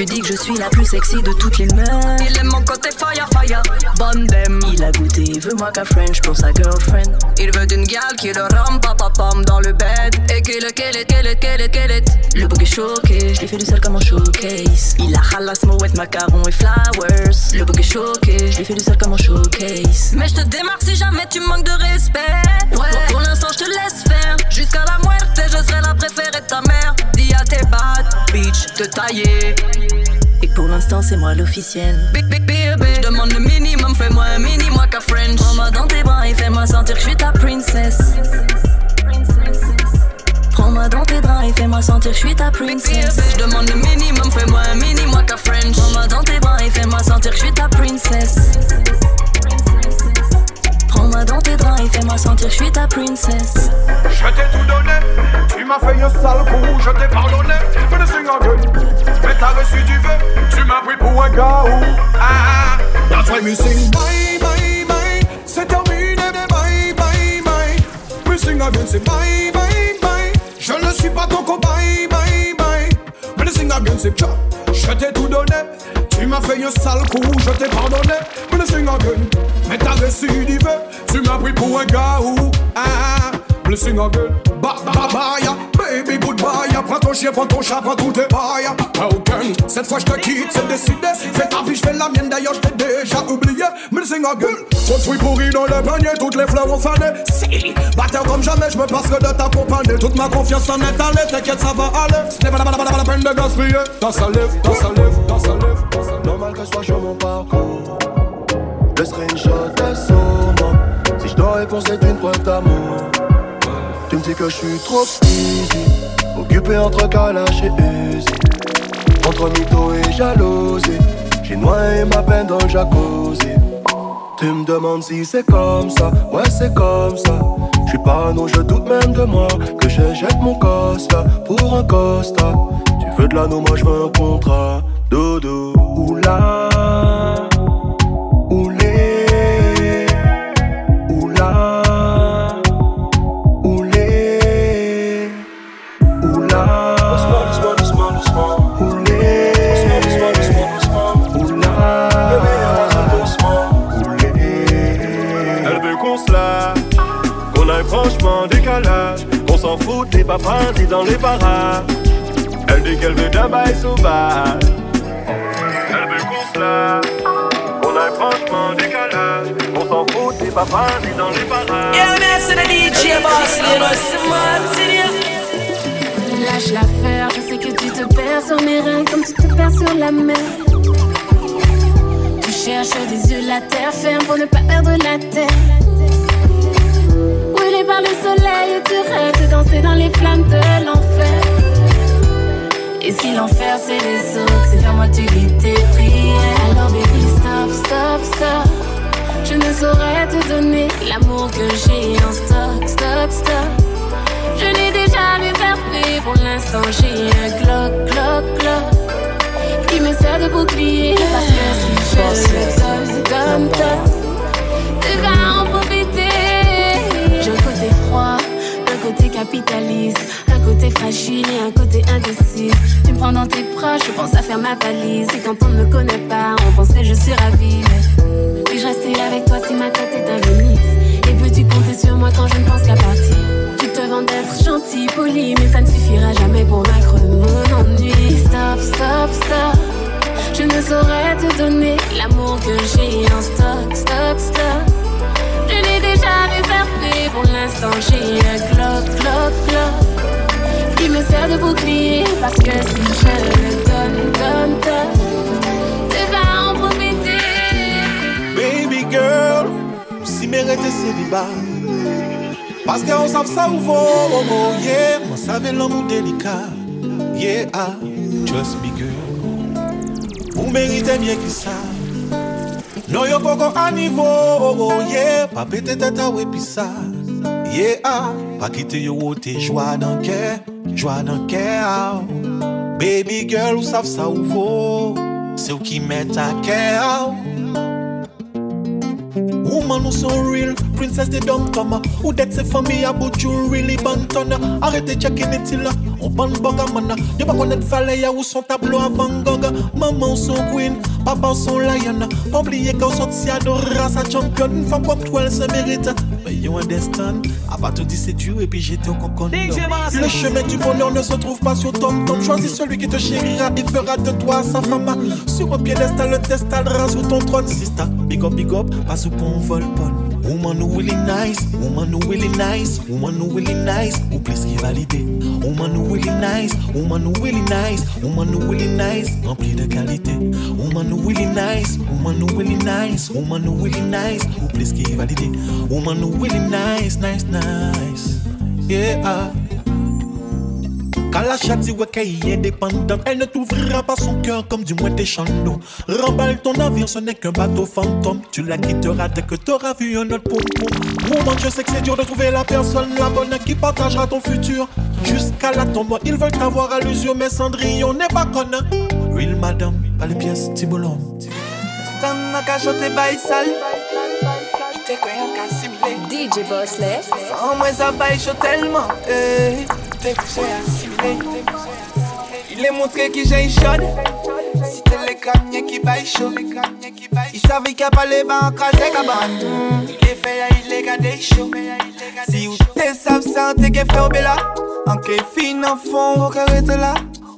Tu 0.00 0.06
dis 0.06 0.20
que 0.22 0.28
je 0.28 0.36
suis 0.36 0.56
la 0.56 0.70
plus 0.70 0.86
sexy 0.86 1.16
de 1.16 1.30
toutes 1.34 1.58
les 1.58 1.66
meufs. 1.74 1.86
Il 2.26 2.34
aime 2.38 2.46
mon 2.46 2.62
côté 2.62 2.88
fire 2.90 3.28
fire, 3.34 3.62
bonne 3.98 4.26
dem. 4.28 4.58
Il 4.72 4.82
a 4.82 4.90
goûté, 4.92 5.24
il 5.24 5.40
veut 5.40 5.52
moi 5.58 5.70
qu'à 5.72 5.84
French 5.84 6.22
pour 6.22 6.34
sa 6.34 6.54
girlfriend. 6.54 7.18
Il 7.38 7.54
veut 7.54 7.66
d'une 7.66 7.84
gal 7.84 8.16
qui 8.16 8.32
le 8.32 8.40
rame 8.40 8.80
papa 8.80 9.10
pam 9.14 9.44
dans 9.44 9.60
le 9.60 9.74
bed. 9.74 10.14
Et 10.34 10.40
qu'il 10.40 10.62
le 10.62 10.70
qu'elle 10.70 10.96
est, 10.96 11.04
qu'elle 11.04 11.90
est. 11.90 12.04
Le 12.34 12.46
bouc 12.46 12.62
est 12.62 12.64
choqué, 12.64 13.34
je 13.34 13.42
l'ai 13.42 13.46
fait 13.46 13.58
du 13.58 13.66
sel 13.66 13.78
comme 13.78 13.96
un 13.96 14.00
showcase. 14.00 14.96
Il 15.00 15.14
a 15.14 15.20
halas, 15.36 15.66
mouette, 15.66 15.94
macarons 15.98 16.48
et 16.48 16.52
flowers. 16.52 17.52
Le 17.52 17.64
bouc 17.66 17.78
est 17.78 17.82
choqué, 17.82 18.50
je 18.50 18.56
l'ai 18.56 18.64
fait 18.64 18.72
du 18.72 18.80
sel 18.80 18.96
comme 18.96 19.12
un 19.12 19.18
showcase. 19.18 20.14
Mais 20.16 20.28
je 20.28 20.36
te 20.36 20.44
démarque 20.44 20.82
si 20.82 20.96
jamais 20.96 21.26
tu 21.28 21.40
manques 21.40 21.66
de 21.66 21.72
respect. 21.72 22.20
Ouais, 22.72 22.78
pour, 22.78 23.16
pour 23.16 23.20
l'instant 23.20 23.48
je 23.52 23.64
te 23.64 23.68
laisse 23.68 24.02
faire. 24.08 24.38
Jusqu'à 24.48 24.82
la 24.86 24.96
muerte, 25.06 25.42
je 25.44 25.62
serai 25.62 25.82
la 25.82 25.94
préférée 25.94 26.40
de 26.40 26.46
ta 26.46 26.62
mère. 26.62 26.94
Tes 27.50 27.66
bad 27.66 28.06
bitch 28.32 28.66
de 28.78 28.84
tailler. 28.84 29.56
Et 30.40 30.46
pour 30.54 30.68
l'instant, 30.68 31.02
c'est 31.02 31.16
moi 31.16 31.34
l'officiel. 31.34 31.96
Big, 32.14 32.24
big, 32.26 32.46
big, 32.46 32.56
Je 32.78 33.08
demande 33.08 33.32
le 33.32 33.40
minimum, 33.40 33.92
fais-moi 33.94 34.24
un 34.36 34.38
mini, 34.38 34.70
moi 34.70 34.86
qu'à 34.86 35.00
French. 35.00 35.36
Prends-moi 35.36 35.70
dans 35.72 35.88
tes 35.88 36.04
bras 36.04 36.28
et 36.28 36.34
fais-moi 36.34 36.64
sentir 36.66 36.94
que 36.94 37.00
je 37.00 37.06
suis 37.08 37.16
ta 37.16 37.32
princesse. 37.32 37.98
Prends-moi 40.52 40.88
dans 40.88 41.02
tes 41.02 41.20
bras 41.20 41.44
et 41.44 41.52
fais-moi 41.52 41.82
sentir 41.82 42.12
que 42.12 42.16
je 42.16 42.26
suis 42.26 42.36
ta 42.36 42.52
princesse. 42.52 43.18
Je 43.32 43.44
demande 43.44 43.68
le 43.68 43.74
minimum, 43.74 44.30
fais-moi 44.30 44.60
un 44.72 44.76
mini, 44.76 45.02
moi 45.06 45.24
qu'à 45.24 45.36
French. 45.36 45.76
Prends-moi 45.76 46.06
dans 46.06 46.22
tes 46.22 46.38
bras 46.38 46.58
et 46.64 46.70
fais-moi 46.70 47.02
sentir 47.02 47.32
que 47.32 47.36
je 47.36 47.42
suis 47.42 47.54
ta 47.54 47.68
princesse. 47.68 48.36
Prends-moi 51.10 51.24
dans 51.24 51.38
tes 51.38 51.56
draps 51.56 51.80
et 51.80 51.88
fais-moi 51.88 52.16
sentir 52.16 52.46
que 52.46 52.52
je 52.52 52.56
suis 52.56 52.70
ta 52.72 52.86
princesse. 52.86 53.70
Je 54.10 54.26
t'ai 54.26 54.46
tout 54.52 54.64
donné, 54.66 54.92
tu 55.56 55.64
m'as 55.64 55.78
fait 55.78 56.00
un 56.00 56.10
sale 56.10 56.44
coup, 56.44 56.80
je 56.80 56.90
t'ai 56.90 57.08
pardonné, 57.08 57.54
fais 57.72 57.98
le 57.98 58.04
again. 58.04 58.72
Mais 59.24 59.34
t'as 59.38 59.48
reçu 59.48 59.82
du 59.84 59.98
vœu, 59.98 60.10
tu 60.50 60.64
m'as 60.64 60.80
pris 60.86 60.96
pour 60.98 61.22
un 61.22 61.30
gars 61.30 61.64
ou 61.66 61.84
ah, 62.20 62.78
that's 63.08 63.28
why 63.30 63.40
me 63.42 63.54
sing 63.54 63.90
bye 63.90 64.38
bye 64.40 64.84
bye, 64.86 65.20
c'est 65.46 65.66
terminé, 65.66 66.16
bye 66.16 66.94
bye 66.96 67.42
bye. 67.44 68.30
Me 68.32 68.38
sing 68.38 68.60
again, 68.60 68.86
c'est 68.86 69.04
bye 69.04 69.50
bye 69.52 69.98
bye, 70.00 70.32
je 70.60 70.72
ne 70.74 70.92
suis 70.92 71.10
pas 71.10 71.26
ton 71.26 71.42
cobaye, 71.42 72.06
bye 72.08 72.54
bye. 72.56 73.44
Me 73.44 73.50
sing 73.50 73.70
again, 73.72 73.96
c'est 73.98 74.16
je 74.72 74.92
t'ai 74.92 75.12
tout 75.12 75.28
donné, 75.28 75.56
m'as 76.30 76.40
fait 76.40 76.62
un 76.62 76.70
sale 76.70 77.02
coup, 77.10 77.20
je 77.40 77.50
t'ai 77.50 77.68
pardonné. 77.68 78.14
Mais 78.52 78.58
le 78.58 78.88
again, 78.88 79.20
mais 79.68 79.76
t'as 79.76 79.94
récidivé. 79.94 80.58
Tu 81.12 81.20
m'as 81.22 81.38
pris 81.38 81.52
pour 81.52 81.80
un 81.80 81.84
gars 81.84 82.20
ou. 82.22 82.50
Ah, 82.74 82.82
ah, 82.86 83.30
ah. 83.34 83.39
Again. 83.74 84.34
Ba 84.60 84.74
ba 84.84 85.08
ba 85.12 85.38
ya, 85.42 85.56
baby 85.76 86.18
goodbye. 86.18 86.70
Prends 86.86 86.98
ton 86.98 87.12
chien, 87.12 87.30
prends 87.32 87.46
ton 87.46 87.62
chat, 87.62 87.80
prends 87.80 87.94
tout 87.94 88.10
tes 88.10 88.26
cette 89.68 89.86
fois 89.86 89.98
je 89.98 90.04
te 90.04 90.18
quitte, 90.18 90.48
c'est 90.50 90.66
décidé. 90.66 91.06
Fais 91.32 91.48
ta 91.48 91.62
vie, 91.62 91.74
je 91.74 91.80
fais 91.80 91.92
la 91.92 92.08
mienne. 92.08 92.28
D'ailleurs, 92.28 92.54
je 92.54 92.60
t'ai 92.60 92.74
déjà 92.74 93.22
oublié. 93.28 93.64
Me 93.90 94.04
sing 94.04 94.24
again. 94.24 94.48
Dans 95.52 95.64
le 95.64 95.82
panier, 95.82 96.08
toutes 96.18 96.36
les 96.36 96.46
fleurs 96.46 96.70
ont 96.70 96.78
fané. 96.78 97.06
Si, 97.32 97.72
batteur 97.96 98.24
comme 98.24 98.42
jamais, 98.42 98.70
je 98.70 98.76
me 98.76 98.86
passerai 98.86 99.18
de 99.18 99.32
t'accompagner. 99.36 99.98
Toute 99.98 100.16
ma 100.16 100.28
confiance 100.28 100.68
en 100.68 100.80
est 100.80 101.00
allée, 101.00 101.30
t'inquiète, 101.30 101.60
ça 101.60 101.72
va 101.72 101.92
aller. 102.02 102.28
Ce 102.30 102.44
n'est 102.44 102.50
pas 102.50 102.58
la, 102.58 103.04
peine 103.04 103.20
de 103.20 103.32
gaspiller. 103.32 103.84
Dans 104.00 104.12
sa 104.12 104.28
lèvre, 104.28 104.50
dans 104.64 104.74
sa 104.74 104.88
lèvre, 104.88 105.26
dans 105.28 105.38
sa 105.38 105.52
lèvre. 105.52 106.22
Normal 106.24 106.52
que 106.52 106.64
sois 106.64 106.82
sur 106.82 107.00
mon 107.00 107.14
parcours. 107.14 107.98
Le 108.98 109.04
screenshot 109.04 109.50
est 109.76 110.10
moi. 110.10 110.72
Si 111.18 111.28
je 111.28 111.34
dois 111.34 111.60
c'est 111.86 112.02
une 112.02 112.16
preuve 112.16 112.42
d'amour. 112.42 113.19
Tu 114.10 114.16
me 114.16 114.22
dis 114.22 114.34
que 114.34 114.48
je 114.48 114.56
suis 114.56 114.78
trop 114.84 115.04
easy. 115.22 115.86
Occupé 116.36 116.76
entre 116.76 117.08
Kalash 117.08 117.62
et 117.62 118.16
Uzi. 118.16 118.26
Entre 119.24 119.48
mytho 119.50 119.92
et 119.94 120.12
jalousie. 120.12 120.98
J'ai 121.44 121.54
noyé 121.54 122.04
ma 122.04 122.20
peine 122.20 122.48
dans 122.48 122.58
le 122.58 122.68
jacuzzi. 122.68 123.54
Tu 124.36 124.46
me 124.46 124.64
demandes 124.64 125.04
si 125.04 125.24
c'est 125.24 125.46
comme 125.46 125.90
ça. 125.90 126.10
Ouais, 126.32 126.42
c'est 126.50 126.74
comme 126.74 127.16
ça. 127.16 127.38
Je 127.84 127.90
suis 127.90 127.98
pas 127.98 128.32
non, 128.32 128.48
je 128.48 128.60
doute 128.62 128.88
même 128.88 129.12
de 129.12 129.22
moi. 129.22 129.46
Que 129.80 129.88
je 129.88 130.12
jette 130.12 130.40
mon 130.42 130.54
costa 130.54 131.24
pour 131.46 131.76
un 131.76 131.84
costa. 131.84 132.52
Tu 132.98 133.22
veux 133.22 133.28
de 133.28 133.36
l'anneau, 133.36 133.60
moi 133.60 133.76
je 133.76 133.84
veux 133.84 134.06
un 134.06 134.18
contrat. 134.18 134.82
Dodo. 135.08 135.72
Oula. 135.96 137.29
Si 193.20 193.34
l'enfer 193.34 193.76
c'est 193.78 193.98
les 193.98 194.42
autres, 194.42 194.64
c'est 194.70 194.78
vers 194.78 194.94
moi 194.94 195.08
tu 195.08 195.22
lis 195.22 195.52
tes 195.58 195.74
prières. 195.94 196.60
Alors 196.70 196.90
baby, 196.90 197.22
stop, 197.36 197.70
stop, 197.84 198.20
stop. 198.34 198.68
Je 199.44 199.54
ne 199.54 199.72
saurais 199.74 200.26
te 200.28 200.48
donner 200.48 200.88
l'amour 201.08 201.50
que 201.50 201.68
j'ai 201.82 202.16
en 202.24 202.32
stock, 202.32 202.88
stop, 202.88 203.30
stop. 203.30 203.70
Je 204.56 204.66
n'ai 204.66 204.90
déjà 204.92 205.38
vu 205.40 205.54
faire 205.56 205.76
pour 206.24 206.34
l'instant 206.44 206.82
j'ai 206.98 207.30
un 207.44 207.50
glock, 207.60 207.92
glock, 208.10 208.44
glock. 208.58 209.88
Qui 209.88 210.00
me 210.00 210.12
sert 210.14 210.38
de 210.38 210.48
bouclier, 210.48 211.14
parce 211.14 211.46
que 211.46 211.64
si 211.80 212.16
je 212.16 212.54
le 212.54 212.64
donne, 212.80 213.08
donne, 213.30 213.68
donne, 213.78 214.04
tu 215.00 215.12
vas 215.18 215.60
en 215.60 215.66
profiter. 215.66 216.28
J'ai 217.42 217.50
un 217.50 217.62
côté 217.62 217.88
froid, 218.06 218.36
un 218.92 218.98
côté 219.06 219.28
capitaliste, 219.28 220.20
côté 220.60 220.90
fragile 220.90 221.46
et 221.46 221.68
un 221.68 221.70
côté 221.70 222.02
indécis. 222.14 222.70
Tu 223.04 223.12
me 223.12 223.18
prends 223.18 223.32
dans 223.32 223.46
tes 223.46 223.64
proches, 223.76 224.02
je 224.06 224.12
pense 224.12 224.34
à 224.34 224.42
faire 224.42 224.58
ma 224.58 224.74
valise. 224.74 225.28
Et 225.34 225.40
quand 225.44 225.56
on 225.62 225.68
ne 225.68 225.84
me 225.84 225.90
connaît 225.90 226.24
pas, 226.28 226.56
on 226.66 226.72
pense 226.72 226.88
que 226.88 227.02
je 227.02 227.14
suis 227.14 227.32
ravie. 227.32 227.82
Puis-je 228.66 228.86
rester 228.86 229.20
avec 229.20 229.44
toi 229.46 229.58
si 229.66 229.74
ma 229.74 229.90
tête 229.90 230.12
est 230.12 230.30
à 230.30 230.38
Venise? 230.38 230.78
Et 231.28 231.34
peux-tu 231.34 231.64
compter 231.64 231.94
sur 231.94 232.16
moi 232.16 232.30
quand 232.34 232.46
je 232.48 232.58
ne 232.58 232.64
pense 232.64 232.82
qu'à 232.82 232.94
partir? 232.94 233.36
Tu 233.78 233.88
te 233.88 234.00
vends 234.08 234.22
d'être 234.22 234.64
gentil, 234.64 235.06
poli, 235.14 235.54
mais 235.58 235.68
ça 235.68 235.80
ne 235.80 235.86
suffira 235.86 236.32
jamais 236.34 236.64
pour 236.64 236.82
vaincre 236.82 237.16
mon 237.28 237.78
ennui. 237.78 238.12
Stop, 238.38 238.80
stop, 238.80 239.30
stop. 239.32 239.80
Je 240.54 240.62
ne 240.64 240.82
saurais 240.82 241.36
te 241.36 241.56
donner 241.58 241.96
l'amour 242.16 242.58
que 242.60 242.76
j'ai 242.92 243.24
en 243.32 243.40
stock, 243.40 243.96
stock, 243.96 244.38
stock. 244.38 244.84
Je 245.68 245.74
l'ai 245.74 246.00
déjà 246.00 246.48
réservé 246.50 247.30
pour 247.32 247.44
l'instant. 247.44 247.90
J'ai 248.08 248.38
un 248.46 248.74
glock, 248.74 249.04
glock, 249.20 249.52
glock 249.68 250.09
qui 251.00 251.08
me 251.08 251.22
sert 251.24 251.48
de 251.48 251.56
bouclier 251.56 252.24
parce 252.40 252.56
que 252.56 252.70
si 252.70 253.02
je 253.20 253.34
donne, 253.88 254.32
donne, 254.38 254.80
donne, 254.84 255.10
en 256.34 256.74
profiter. 256.74 257.40
Baby 258.54 259.06
girl, 259.10 259.68
si 260.24 260.46
mérite 260.46 260.80
célibat. 260.80 261.46
Parce 262.84 263.02
qu'on 263.02 263.28
savent 263.28 263.46
ça 263.46 263.68
ou 263.70 263.78
vaut, 263.78 263.92
oh, 263.94 264.42
oh, 264.50 264.72
yeah. 264.82 265.20
Moi, 265.26 265.36
savais 265.36 265.72
l'amour 265.72 266.04
délicat. 266.08 266.68
Yeah, 267.36 267.66
ah, 267.72 267.94
trust 268.46 268.76
me, 268.82 268.90
girl. 268.98 269.10
Vous 270.54 270.70
méritez 270.70 271.18
bien 271.18 271.36
que 271.36 271.48
ça. 271.48 271.70
Non, 273.08 273.22
pas 273.40 273.54
encore 273.54 273.76
à 273.76 273.90
niveau, 273.90 274.22
oh, 274.22 274.76
oh, 274.78 274.92
yeah. 275.10 275.46
Pas 275.48 275.64
péter 275.64 275.96
à 276.02 276.30
ouais, 276.30 276.46
pis 276.46 276.60
ça. 276.60 276.88
Yeah, 277.72 277.98
ah, 278.02 278.32
pas 278.58 278.68
quitter 278.68 279.00
yo, 279.00 279.16
oh, 279.22 279.34
t'es 279.34 279.60
joie 279.60 279.96
dans 279.96 280.16
le 280.16 280.22
cœur, 280.22 280.58
dans 280.96 281.32
le 281.34 281.46
cœur. 281.46 281.84
ah. 281.84 282.22
Baby 282.98 283.48
girl, 283.48 283.76
vous 283.76 283.82
savez 283.82 284.06
ça 284.08 284.28
ou 284.28 284.42
vaut? 284.44 285.14
C'est 285.56 285.72
où 285.72 285.78
qui 285.78 286.00
met 286.00 286.24
ta 286.26 286.52
cœur? 286.62 287.32
Woman 289.64 290.04
who 290.04 290.10
so 290.10 290.28
real, 290.50 290.74
princess 290.96 291.30
de 291.30 291.38
dom 291.38 291.70
toma 291.70 292.02
Ou 292.24 292.32
det 292.32 292.52
se 292.52 292.64
fami 292.64 293.04
a 293.04 293.12
bout 293.12 293.40
you 293.40 293.68
really 293.70 293.96
bantona 293.96 294.58
Arrête 294.82 295.16
checking 295.20 295.52
it 295.52 295.70
là, 295.82 295.90
on 296.20 296.28
ban 296.28 296.48
boga 296.60 296.84
mana. 296.92 297.14
Yo 297.38 297.46
pa 297.46 297.54
connaître 297.54 297.86
valet 297.86 298.18
ya 298.18 298.32
ou 298.32 298.42
son 298.42 298.62
tableau 298.62 298.98
à 298.98 299.08
Van 299.08 299.42
Gogh? 299.44 299.64
Maman 299.96 300.32
ou 300.32 300.36
son 300.36 300.54
queen, 300.72 300.94
papa 301.24 301.50
ou 301.50 301.54
son 301.54 301.78
lion. 301.78 302.28
Pas 302.50 302.60
oublier 302.60 302.92
qu'on 302.94 303.10
sorti 303.10 303.48
à 303.48 303.58
de 303.60 303.70
race 303.70 304.16
à 304.16 304.28
champion 304.28 304.68
comme 305.06 305.24
toi 305.24 305.42
elle 305.44 305.52
se 305.52 305.64
mérite 305.72 306.10
Yo 306.60 306.76
un 306.76 306.84
destin, 306.84 307.40
à 307.70 307.78
pas 307.78 307.90
tout 307.90 308.04
dit 308.04 308.16
c'est 308.16 308.34
Dieu 308.34 308.56
et 308.60 308.66
puis 308.66 308.80
j'étais 308.80 309.08
au 309.08 309.14
cocon 309.14 309.48
Le 309.50 310.28
chemin 310.28 310.62
du 310.62 310.76
bonheur 310.76 311.10
ne 311.10 311.22
se 311.22 311.32
trouve 311.32 311.58
pas 311.60 311.74
sur 311.74 311.92
tom 311.92 312.26
tom. 312.26 312.42
Choisis 312.42 312.74
celui 312.74 312.98
qui 312.98 313.08
te 313.08 313.16
chérira, 313.16 313.70
il 313.76 313.88
fera 313.88 314.18
de 314.18 314.30
toi 314.32 314.62
sa 314.62 314.82
femme. 314.82 315.16
Sur 315.46 315.72
un 315.72 315.78
piédestal, 315.78 316.30
le 316.30 316.38
testaldra 316.38 317.08
sous 317.08 317.22
ton 317.22 317.38
trône. 317.38 317.66
Sista, 317.66 318.04
big 318.04 318.44
up, 318.44 318.52
big 318.52 318.72
up, 318.74 318.94
pas 319.06 319.16
sous 319.16 319.30
pont 319.30 319.58
vol 319.58 319.84
pon 319.96 320.29
Woman 320.42 320.80
who 320.80 320.88
really 320.88 321.14
nice, 321.26 321.60
woman 321.74 322.12
who 322.12 322.20
really 322.28 322.48
nice, 322.48 322.98
woman 323.08 323.38
who 323.38 323.48
really 323.50 323.74
nice, 323.74 324.18
ou 324.32 324.40
plus 324.40 324.64
qui 324.64 324.76
validé. 324.76 325.20
Woman 325.62 325.94
who 325.94 326.14
really 326.14 326.30
nice, 326.40 326.74
woman 326.94 327.22
who 327.22 327.32
really 327.42 327.62
nice, 327.62 328.02
woman 328.22 328.48
who 328.48 328.60
really 328.60 328.88
nice, 328.88 329.30
rempli 329.44 329.74
de 329.74 329.86
qualité. 329.86 330.32
Woman 330.76 331.10
who 331.10 331.16
really 331.28 331.46
nice, 331.46 331.98
woman 331.98 332.40
who 332.40 332.46
really 332.56 332.76
nice, 332.76 333.30
woman 333.30 333.62
who 333.62 333.74
really 333.74 334.00
nice, 334.00 334.44
ou 334.62 334.68
plus 334.68 334.92
qui 334.92 335.04
validé. 335.14 335.48
Woman 335.88 336.18
who 336.22 336.30
really 336.36 336.58
nice, 336.58 337.16
nice, 337.16 337.44
nice. 337.44 338.40
Yeah. 338.88 339.69
Quand 341.32 341.42
la 341.42 341.56
chatte 341.56 341.80
dit 341.80 341.92
ouais 341.92 342.06
qu'elle 342.10 342.28
est 342.28 342.54
indépendante, 342.54 343.20
elle 343.24 343.38
ne 343.38 343.44
t'ouvrira 343.44 344.02
pas 344.02 344.16
son 344.16 344.40
cœur 344.42 344.66
comme 344.66 344.82
du 344.82 344.94
moins 344.94 345.10
tes 345.12 345.24
chandos. 345.24 345.78
Remballe 346.08 346.60
ton 346.60 346.72
avion, 346.74 347.06
ce 347.06 347.20
n'est 347.20 347.34
qu'un 347.34 347.52
bateau 347.52 347.86
fantôme. 347.86 348.40
Tu 348.50 348.62
la 348.62 348.78
quitteras 348.78 349.28
dès 349.28 349.42
que 349.42 349.54
t'auras 349.54 349.94
vu 349.94 350.18
un 350.18 350.28
autre 350.30 350.44
pompon. 350.44 350.86
Woman, 351.30 351.56
je 351.62 351.68
sais 351.68 351.84
que 351.84 351.92
c'est 351.92 352.02
dur 352.02 352.16
de 352.16 352.22
trouver 352.22 352.50
la 352.50 352.64
personne, 352.64 353.10
la 353.18 353.28
bonne 353.28 353.56
qui 353.64 353.74
partagera 353.74 354.26
ton 354.26 354.40
futur. 354.40 354.88
Jusqu'à 355.24 355.72
la 355.72 355.86
tombe, 355.86 356.18
ils 356.24 356.34
veulent 356.36 356.50
t'avoir 356.50 356.92
à 356.92 357.00
l'usure, 357.00 357.36
mais 357.36 357.48
Cendrillon 357.48 358.12
n'est 358.12 358.26
pas 358.26 358.46
conne. 358.46 358.76
Real 359.32 359.54
madame, 359.56 359.94
pas 360.18 360.26
les 360.26 360.34
pièces, 360.34 360.72
Tibolon. 360.74 361.18
T'en 362.20 362.54
as 362.54 362.62
qu'à 362.62 362.78
chanter 362.78 363.10
bail 363.10 363.38
sale. 363.38 363.66
Il 364.94 365.00
t'est 365.06 365.16
quoi 365.16 365.30
qu'à 365.54 365.74
simuler. 365.74 366.48
DJ 366.48 366.68
Bossley. 366.68 367.20
Sans 367.22 367.76
moi, 367.76 367.92
ça 367.92 368.10
bail 368.12 368.38
chaud 368.38 368.50
tellement. 368.60 369.08
Eh, 369.28 369.86
t'es 370.20 370.34
poussé 370.34 370.60
à 370.60 370.90
simuler. 371.20 371.64
Il 372.70 372.84
est 372.84 372.90
montré 372.90 373.30
qui 373.30 373.44
j'ai 373.44 373.68
chaude. 373.68 374.04
Si 374.84 375.02
t'es 375.02 375.18
les 375.28 375.36
camions 375.36 375.86
qui 375.86 375.98
baillent 376.00 376.26
chaud. 376.26 376.52
Il 377.52 377.60
savait 377.60 377.88
qu'il 377.88 377.96
n'y 377.96 378.02
a 378.04 378.10
pas 378.10 378.26
les 378.26 378.44
bancs 378.44 378.62
en 378.62 378.70
crasé 378.72 379.10
cabane. 379.12 380.06
Il 380.08 380.28
est 380.28 380.34
fait, 380.34 380.68
il 380.86 380.92
est 380.92 381.02
gardé 381.02 381.40
chaud. 381.40 381.70
Si 382.48 382.66
vous 382.66 382.76
t'es 382.94 383.14
savent 383.14 383.42
ça, 383.42 383.74
t'es 383.76 383.90
qu'à 383.90 384.04
faire 384.04 384.28
bella. 384.28 384.56
En 385.06 385.16
qu'est 385.16 385.38
fin 385.38 385.82
en 385.84 385.96
fond, 385.96 386.34
vous 386.36 386.50
carrez 386.50 386.82
là. 386.82 387.14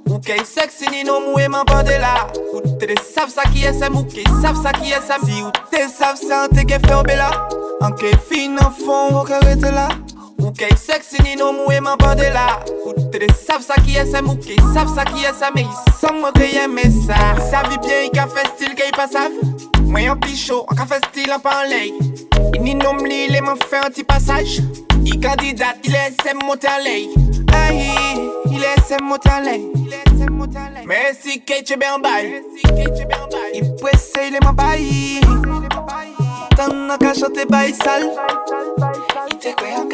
Ou 0.09 0.19
qu'est 0.19 0.45
sexy 0.45 0.87
ni 0.91 1.05
non 1.05 1.21
moué 1.21 1.49
m'en 1.49 1.65
bande 1.65 1.87
là. 1.87 2.27
Ou 2.53 2.61
t'es 2.79 2.95
savent 3.15 3.31
ça 3.31 3.43
qui 3.53 3.65
est 3.65 3.73
ça, 3.73 3.91
ou 3.91 4.03
qu'est 4.05 4.25
savent 4.43 4.61
ça 4.63 4.73
qui 4.73 4.91
est 4.91 5.07
ça. 5.07 5.17
Si 5.25 5.41
vous 5.41 5.51
t'es 5.71 5.89
savent 5.89 6.17
ça, 6.17 6.49
t'es 6.53 6.65
qu'à 6.65 6.79
faire 6.81 7.03
bella. 7.05 7.49
En 7.81 7.93
qu'est 7.93 8.17
fin 8.17 8.57
en 8.59 8.71
fond, 8.71 9.09
vous 9.13 9.25
carrez 9.25 9.57
là. 9.57 9.89
Ou 10.43 10.51
qu'est 10.51 10.77
sexy 10.77 11.23
ni 11.23 11.37
non 11.37 11.53
moué 11.53 11.81
m'en 11.81 11.97
bande 11.97 12.19
là. 12.19 12.61
Ou 12.85 12.93
t'es 13.11 13.27
savent 13.33 13.63
ça 13.63 13.75
qui 13.75 13.97
est 13.97 14.07
ça, 14.07 14.21
ou 14.23 14.35
qu'est 14.35 14.61
savent 14.75 14.93
ça 14.93 15.05
qui 15.05 15.23
est 15.23 15.33
ça. 15.33 15.51
Mais 15.55 15.63
ils 15.63 15.93
sont 16.01 16.15
moi 16.15 16.33
que 16.33 16.43
aimé 16.43 16.83
ça. 17.07 17.15
Ils 17.37 17.51
savent 17.51 17.79
bien, 17.81 18.03
ils 18.13 18.21
fait 18.21 18.49
style 18.57 18.75
qu'ils 18.75 18.91
pas 18.93 19.07
savent. 19.07 19.33
Moi 19.85 20.11
en 20.11 20.17
pichot, 20.17 20.67
en 20.69 20.87
fait 20.87 21.05
style 21.13 21.33
en 21.33 21.39
parler. 21.39 21.95
Il 22.55 22.63
n'y 22.63 22.75
nomme 22.75 23.07
li, 23.07 23.27
il 23.29 23.43
m'a 23.43 23.55
fait 23.69 23.79
un 23.79 23.91
petit 23.91 24.05
passage. 24.05 24.61
Il 25.05 25.21
candidate, 25.21 25.79
il 25.85 25.95
est 25.95 26.15
SM 26.21 26.39
monté 26.45 26.67
en 26.69 26.83
lait. 26.83 27.09
Aïe, 27.55 27.91
il 28.47 28.63
est 28.63 28.79
SM 28.79 29.05
monté 29.05 29.31
en 29.31 29.41
lait. 29.41 29.63
Mais 30.87 31.13
si 31.21 31.41
Kate 31.41 31.71
est 31.71 31.77
bien 31.77 31.95
en 31.95 31.99
bail. 32.01 32.43
Il 33.55 33.75
presse, 33.77 34.13
il 34.27 34.35
est 34.35 34.45
m'en 34.45 34.53
bail. 34.53 35.21
T'en 36.57 36.91
as 36.91 36.99
qu'à 36.99 37.15
chanter 37.15 37.45
bail 37.47 37.75
sale. 37.75 38.11
Il 39.31 39.39
te. 39.39 39.92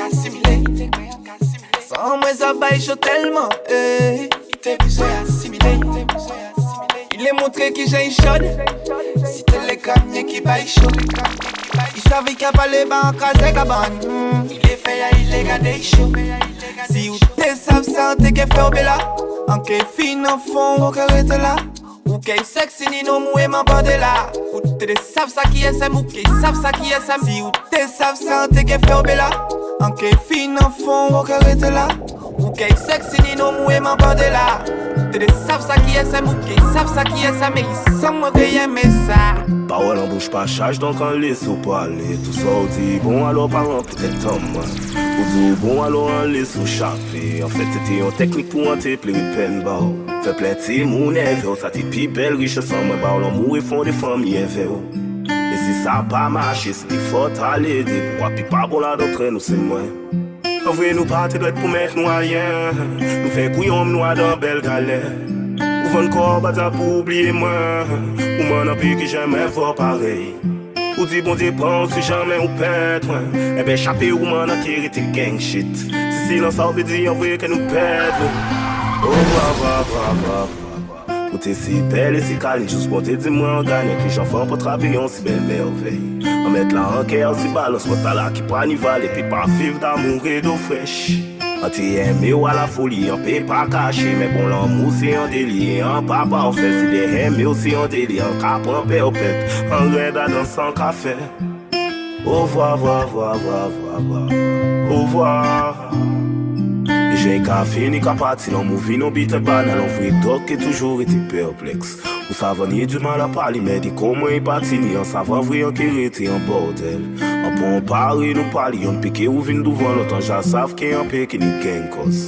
Sans 2.08 2.16
moi 2.16 2.30
ça 2.32 2.54
chaud 2.80 2.96
tellement. 2.96 3.50
eh. 3.70 4.30
Il 4.48 4.56
te 4.56 4.70
à 4.70 5.26
est 7.26 7.32
montré 7.38 7.70
qui 7.70 7.86
j'ai 7.86 8.10
chaude. 8.10 8.48
Si 9.26 9.44
t'es 9.44 9.58
les 9.68 9.76
camions 9.76 10.24
qui 10.24 10.40
baillent 10.40 10.66
chaud. 10.66 10.88
Il 11.94 12.02
savait 12.08 12.30
qu'il 12.30 12.38
n'y 12.38 12.44
a 12.46 12.52
pas 12.52 12.66
les 12.66 12.86
bancs 12.86 13.04
en 13.04 13.12
crasé 13.12 13.52
cabane. 13.52 14.00
Il 14.50 14.56
est 14.56 14.80
fait, 14.82 15.02
il 15.20 15.34
est 15.34 15.44
gardé 15.44 15.82
chaud. 15.82 16.10
Si 16.90 17.08
vous 17.08 17.18
t'es 17.36 17.54
savent 17.54 17.84
ça, 17.84 18.14
t'es 18.18 18.32
qu'à 18.32 18.46
faire 18.46 18.70
bella. 18.70 18.96
En 19.46 19.58
qu'est 19.58 19.84
fin 19.84 20.24
en 20.24 20.38
fond, 20.38 20.82
au 20.88 20.90
carré 20.90 21.24
là. 21.24 21.56
Moukè 22.18 22.34
yi 22.34 22.44
seksi 22.44 22.88
ni 22.90 23.04
nou 23.06 23.20
mou 23.22 23.38
e 23.38 23.44
man 23.46 23.62
bande 23.62 23.94
la 24.02 24.08
Foute 24.50 24.72
te 24.80 24.88
de 24.90 24.96
sav 24.98 25.30
sa 25.30 25.44
ki 25.52 25.62
esè, 25.68 25.86
moukè 25.94 26.24
yi 26.24 26.40
sav 26.42 26.58
sa 26.58 26.72
ki 26.74 26.90
esè 26.96 27.14
Si 27.22 27.36
ou 27.44 27.52
te 27.70 27.84
sav 27.92 28.18
sa, 28.18 28.40
an 28.48 28.56
te 28.56 28.64
ge 28.66 28.74
fè 28.82 28.96
oube 28.96 29.14
la 29.14 29.28
Anke 29.86 30.10
fin 30.26 30.58
an 30.58 30.74
fon, 30.80 31.14
wakare 31.14 31.54
te 31.62 31.70
la 31.70 31.86
Moukè 32.40 32.72
yi 32.72 32.80
seksi 32.88 33.22
ni 33.22 33.38
nou 33.38 33.54
mou 33.60 33.70
e 33.70 33.78
man 33.78 34.02
bande 34.02 34.32
la 34.34 34.48
Te 35.12 35.18
de 35.22 35.26
sav 35.46 35.62
sa 35.64 35.76
ki 35.80 35.94
e 35.96 36.02
sa 36.04 36.20
mouke, 36.20 36.56
sav 36.74 36.88
sa 36.92 37.02
ki 37.06 37.22
e 37.24 37.30
sa 37.40 37.48
me 37.48 37.62
yi 37.64 37.76
San 37.96 38.18
mwen 38.20 38.34
reye 38.36 38.66
me 38.68 38.82
sa. 39.06 39.38
Parol 39.70 40.02
an 40.02 40.10
bouche 40.10 40.28
pa 40.28 40.42
chache, 40.46 40.80
donk 40.82 41.00
an 41.00 41.16
lese 41.22 41.48
ou 41.48 41.56
pale 41.64 42.18
Tout 42.26 42.36
sa 42.36 42.52
ou 42.52 42.68
di 42.74 42.98
bon 43.00 43.24
alo 43.24 43.46
paran 43.48 43.80
pite 43.88 44.10
tam 44.20 44.44
Ou 44.58 45.24
di 45.32 45.46
bon 45.62 45.80
alo 45.86 46.04
an 46.12 46.28
lese 46.34 46.60
ou 46.60 46.68
chape. 46.68 47.24
En 47.40 47.48
fèt 47.48 47.72
se 47.72 47.84
te 47.88 47.98
yon 48.02 48.12
teknik 48.20 48.52
pou 48.52 48.68
an 48.68 48.84
te 48.84 48.98
ple 49.00 49.16
wipen 49.16 49.62
ba 49.64 49.78
ou. 49.86 49.96
Fè 50.26 50.36
ple 50.36 50.52
te 50.60 50.78
moun 50.84 51.16
eve 51.16 51.48
ou 51.48 51.56
sa 51.56 51.72
te 51.72 51.86
pi 51.88 52.04
bel 52.04 52.36
riche 52.36 52.60
san 52.60 52.84
mwen 52.90 53.00
ba 53.00 53.16
ou. 53.16 53.24
Lan 53.24 53.36
mou 53.40 53.56
e 53.56 53.64
fon 53.64 53.88
de 53.88 53.96
fam 53.96 54.28
yeve 54.28 54.68
ou. 54.68 54.84
E 55.24 55.56
si 55.56 55.80
sa 55.82 56.02
pa 56.04 56.28
mache, 56.32 56.76
se 56.76 56.88
li 56.92 57.00
fote 57.08 57.40
ale 57.54 57.80
de 57.88 58.02
Pou 58.18 58.28
api 58.28 58.44
pa 58.52 58.66
bon 58.68 58.84
la 58.84 58.96
do 59.00 59.08
tren 59.16 59.40
ou 59.40 59.44
se 59.44 59.56
mwen. 59.56 60.27
An 60.68 60.74
vre 60.76 60.90
nou 60.92 61.08
pati 61.08 61.38
dwet 61.40 61.56
pou 61.56 61.68
met 61.72 61.94
nou 61.96 62.10
ayen 62.12 62.76
Nou 63.00 63.30
fe 63.32 63.46
kouyom 63.54 63.88
nou 63.88 64.04
adan 64.04 64.34
bel 64.42 64.58
gale. 64.60 64.98
Ou 65.64 65.92
ven 65.94 66.10
kor 66.12 66.42
bata 66.44 66.66
pou 66.74 66.98
oubliye 66.98 67.32
mwen. 67.32 67.94
Ou 68.20 68.48
man 68.50 68.68
api 68.74 68.90
ki 69.00 69.08
jamen 69.08 69.48
vwa 69.56 69.70
parey. 69.78 70.34
Ou 70.98 71.06
di 71.08 71.22
bon 71.24 71.40
di 71.40 71.48
pran 71.56 71.88
si 71.94 72.04
jamen 72.04 72.44
ou 72.44 72.52
pet 72.60 73.08
mwen. 73.08 73.30
Ebe 73.62 73.78
chapi 73.80 74.12
ou 74.12 74.28
man 74.28 74.52
akiri 74.52 74.92
te 74.92 75.06
gang 75.16 75.40
shit. 75.40 75.72
Si 75.86 76.20
silan 76.26 76.52
sa 76.52 76.68
ou 76.68 76.76
ve 76.76 76.84
di 76.84 77.06
an 77.08 77.16
vre 77.16 77.38
ke 77.40 77.48
nou 77.48 77.64
pet 77.72 78.20
mwen. 78.20 78.40
Oh 79.08 79.22
vwa 79.32 79.46
vwa 79.62 79.76
vwa 79.88 80.08
vwa 80.20 80.42
vwa. 80.50 81.22
Ou 81.30 81.40
te 81.40 81.56
si 81.56 81.80
bel 81.94 82.20
e 82.20 82.26
si 82.28 82.36
kal, 82.44 82.68
jous 82.68 82.84
pou 82.92 83.00
te 83.00 83.16
di 83.16 83.32
mwen 83.32 83.64
gane 83.64 83.96
Ki 84.02 84.12
jan 84.18 84.28
fan 84.28 84.44
pou 84.44 84.60
trabi 84.60 84.92
yon 84.92 85.08
si 85.12 85.24
bel 85.24 85.40
mervey 85.48 86.36
En 86.48 86.50
mettre 86.50 86.74
la 86.74 87.00
en 87.00 87.04
cœur 87.04 87.34
si 87.34 87.48
balance 87.48 87.86
Moi 87.86 87.98
t'as 88.02 88.14
là 88.14 88.30
qui 88.32 88.40
prend 88.40 88.64
nival 88.64 89.04
Et 89.04 89.08
puis 89.08 89.22
pas 89.24 89.44
vivre 89.46 89.78
d'amour 89.78 90.26
et 90.26 90.40
d'eau 90.40 90.56
fraîche. 90.56 91.10
An 91.62 91.68
te 91.68 91.82
eme 91.82 92.32
ou 92.32 92.46
a 92.46 92.54
la 92.54 92.66
foli, 92.70 93.10
an 93.10 93.18
pe 93.20 93.40
pa 93.44 93.66
kache 93.68 94.14
Men 94.16 94.30
bon 94.32 94.46
l'amour 94.46 94.92
c'est 94.98 95.16
un 95.16 95.26
délire, 95.28 95.90
an 95.90 96.04
pa 96.06 96.24
parfait 96.30 96.72
Si 96.78 96.86
de 96.86 97.02
eme 97.18 97.46
ou 97.46 97.52
c'est 97.52 97.74
un 97.74 97.86
délire, 97.88 98.24
an 98.30 98.38
ka 98.40 98.60
pran 98.62 98.86
perpète 98.86 99.44
An 99.70 99.90
reda 99.92 100.28
dans 100.28 100.44
son 100.46 100.72
café. 100.72 101.16
Au 102.24 102.42
revoir, 102.42 102.78
voir, 102.78 103.08
voir, 103.08 103.36
voir, 103.36 103.70
voir, 104.00 104.28
Au 104.90 105.02
revoir 105.02 105.90
J'ai 107.16 107.42
qu'à 107.42 107.64
fini 107.64 108.00
qu'à 108.00 108.14
partir 108.14 108.58
en 108.58 108.64
movie, 108.64 108.96
non 108.96 109.10
bite 109.10 109.36
banal 109.36 109.80
On 109.84 110.00
vrai 110.00 110.12
talk 110.22 110.46
qui 110.46 110.56
toujours 110.56 111.02
été 111.02 111.16
perplexe 111.30 111.98
Ou 112.28 112.34
savan 112.34 112.74
ye 112.76 112.84
du 112.84 112.98
mal 113.00 113.22
a 113.24 113.26
pali 113.32 113.60
men 113.60 113.80
di 113.80 113.90
koman 113.96 114.34
yi 114.34 114.40
pati 114.44 114.76
ni 114.76 114.94
An 115.00 115.04
savan 115.08 115.46
vri 115.48 115.62
an 115.64 115.72
kirete 115.72 116.26
an 116.28 116.42
bordel 116.44 117.00
An 117.24 117.54
pou 117.56 117.70
an 117.78 117.86
pari 117.88 118.34
nou 118.36 118.44
pali 118.52 118.82
yon 118.84 118.98
pike 119.00 119.24
ou 119.30 119.40
vin 119.46 119.62
douvan 119.64 119.96
Lotan 119.96 120.20
ja 120.20 120.42
sav 120.44 120.74
ke 120.76 120.90
yon 120.92 121.08
peke 121.08 121.40
ni 121.40 121.48
genkos 121.62 122.26